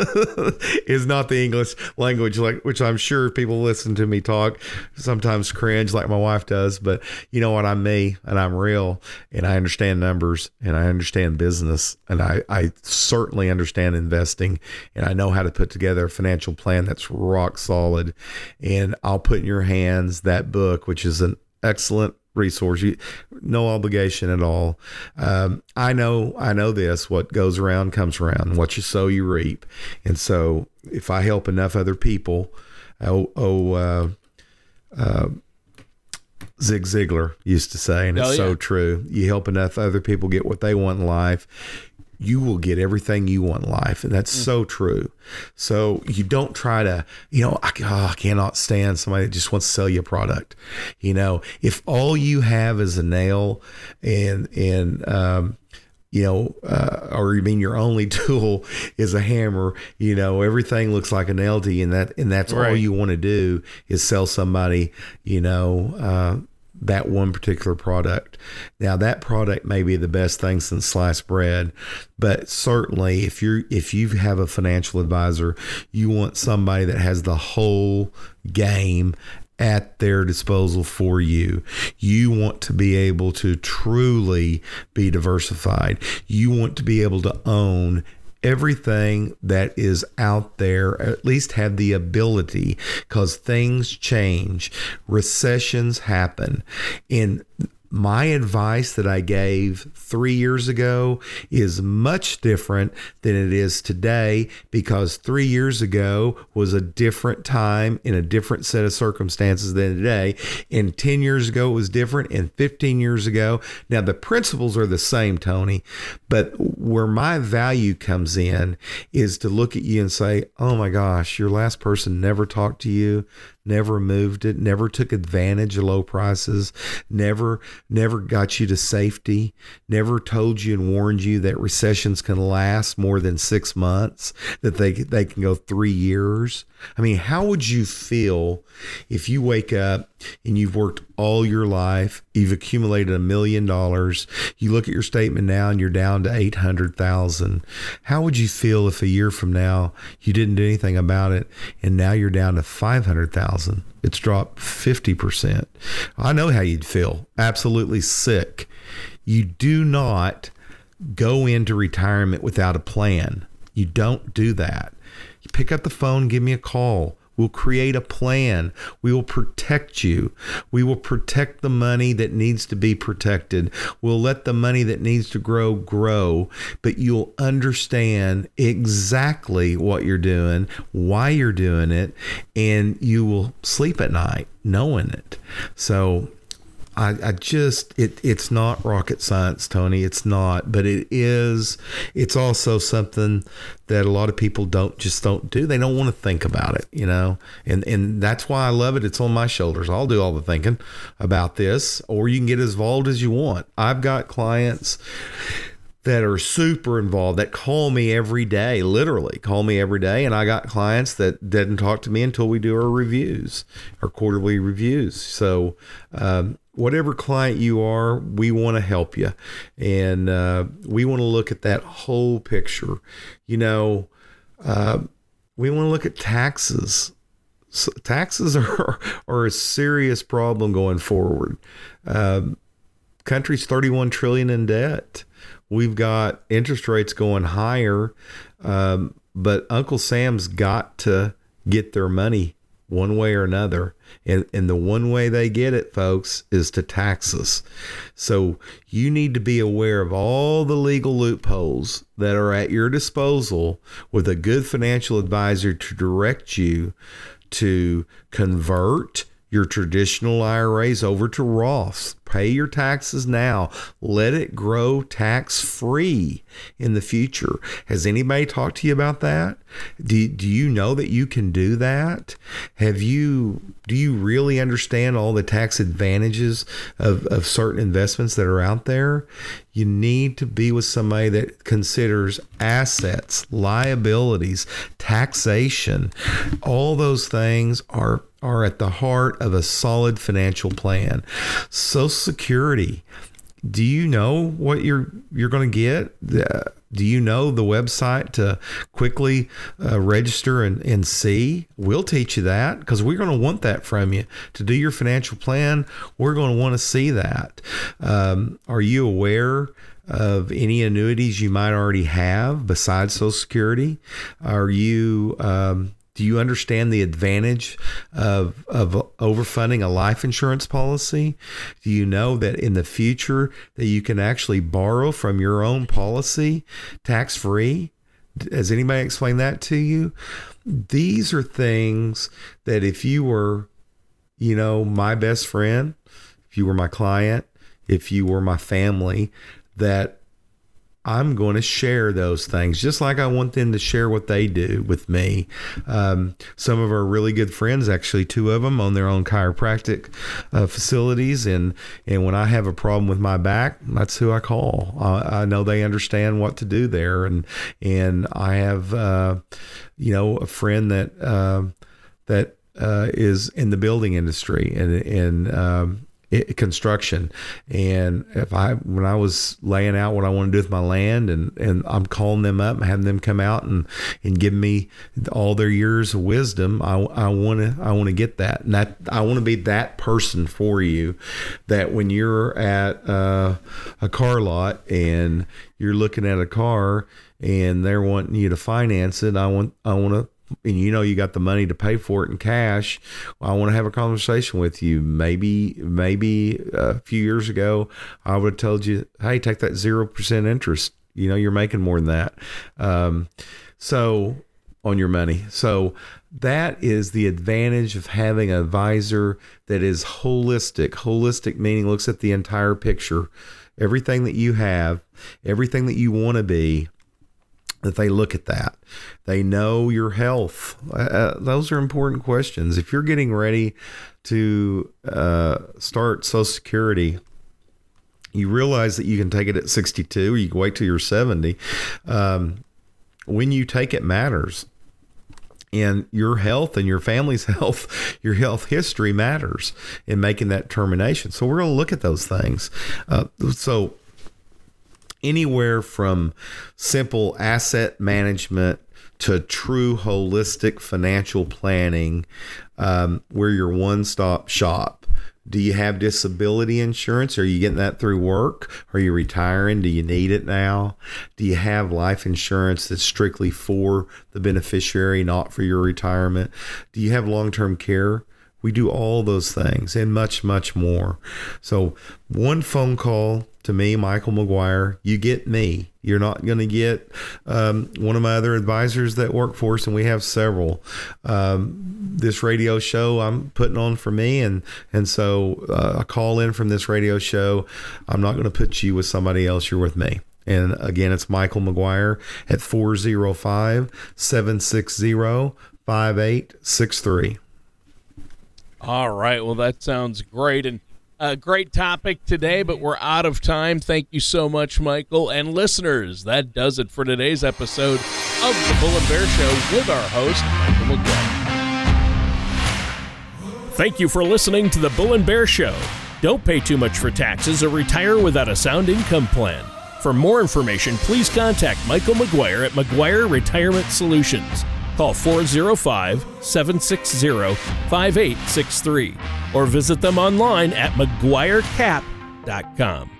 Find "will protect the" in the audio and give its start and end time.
170.82-171.70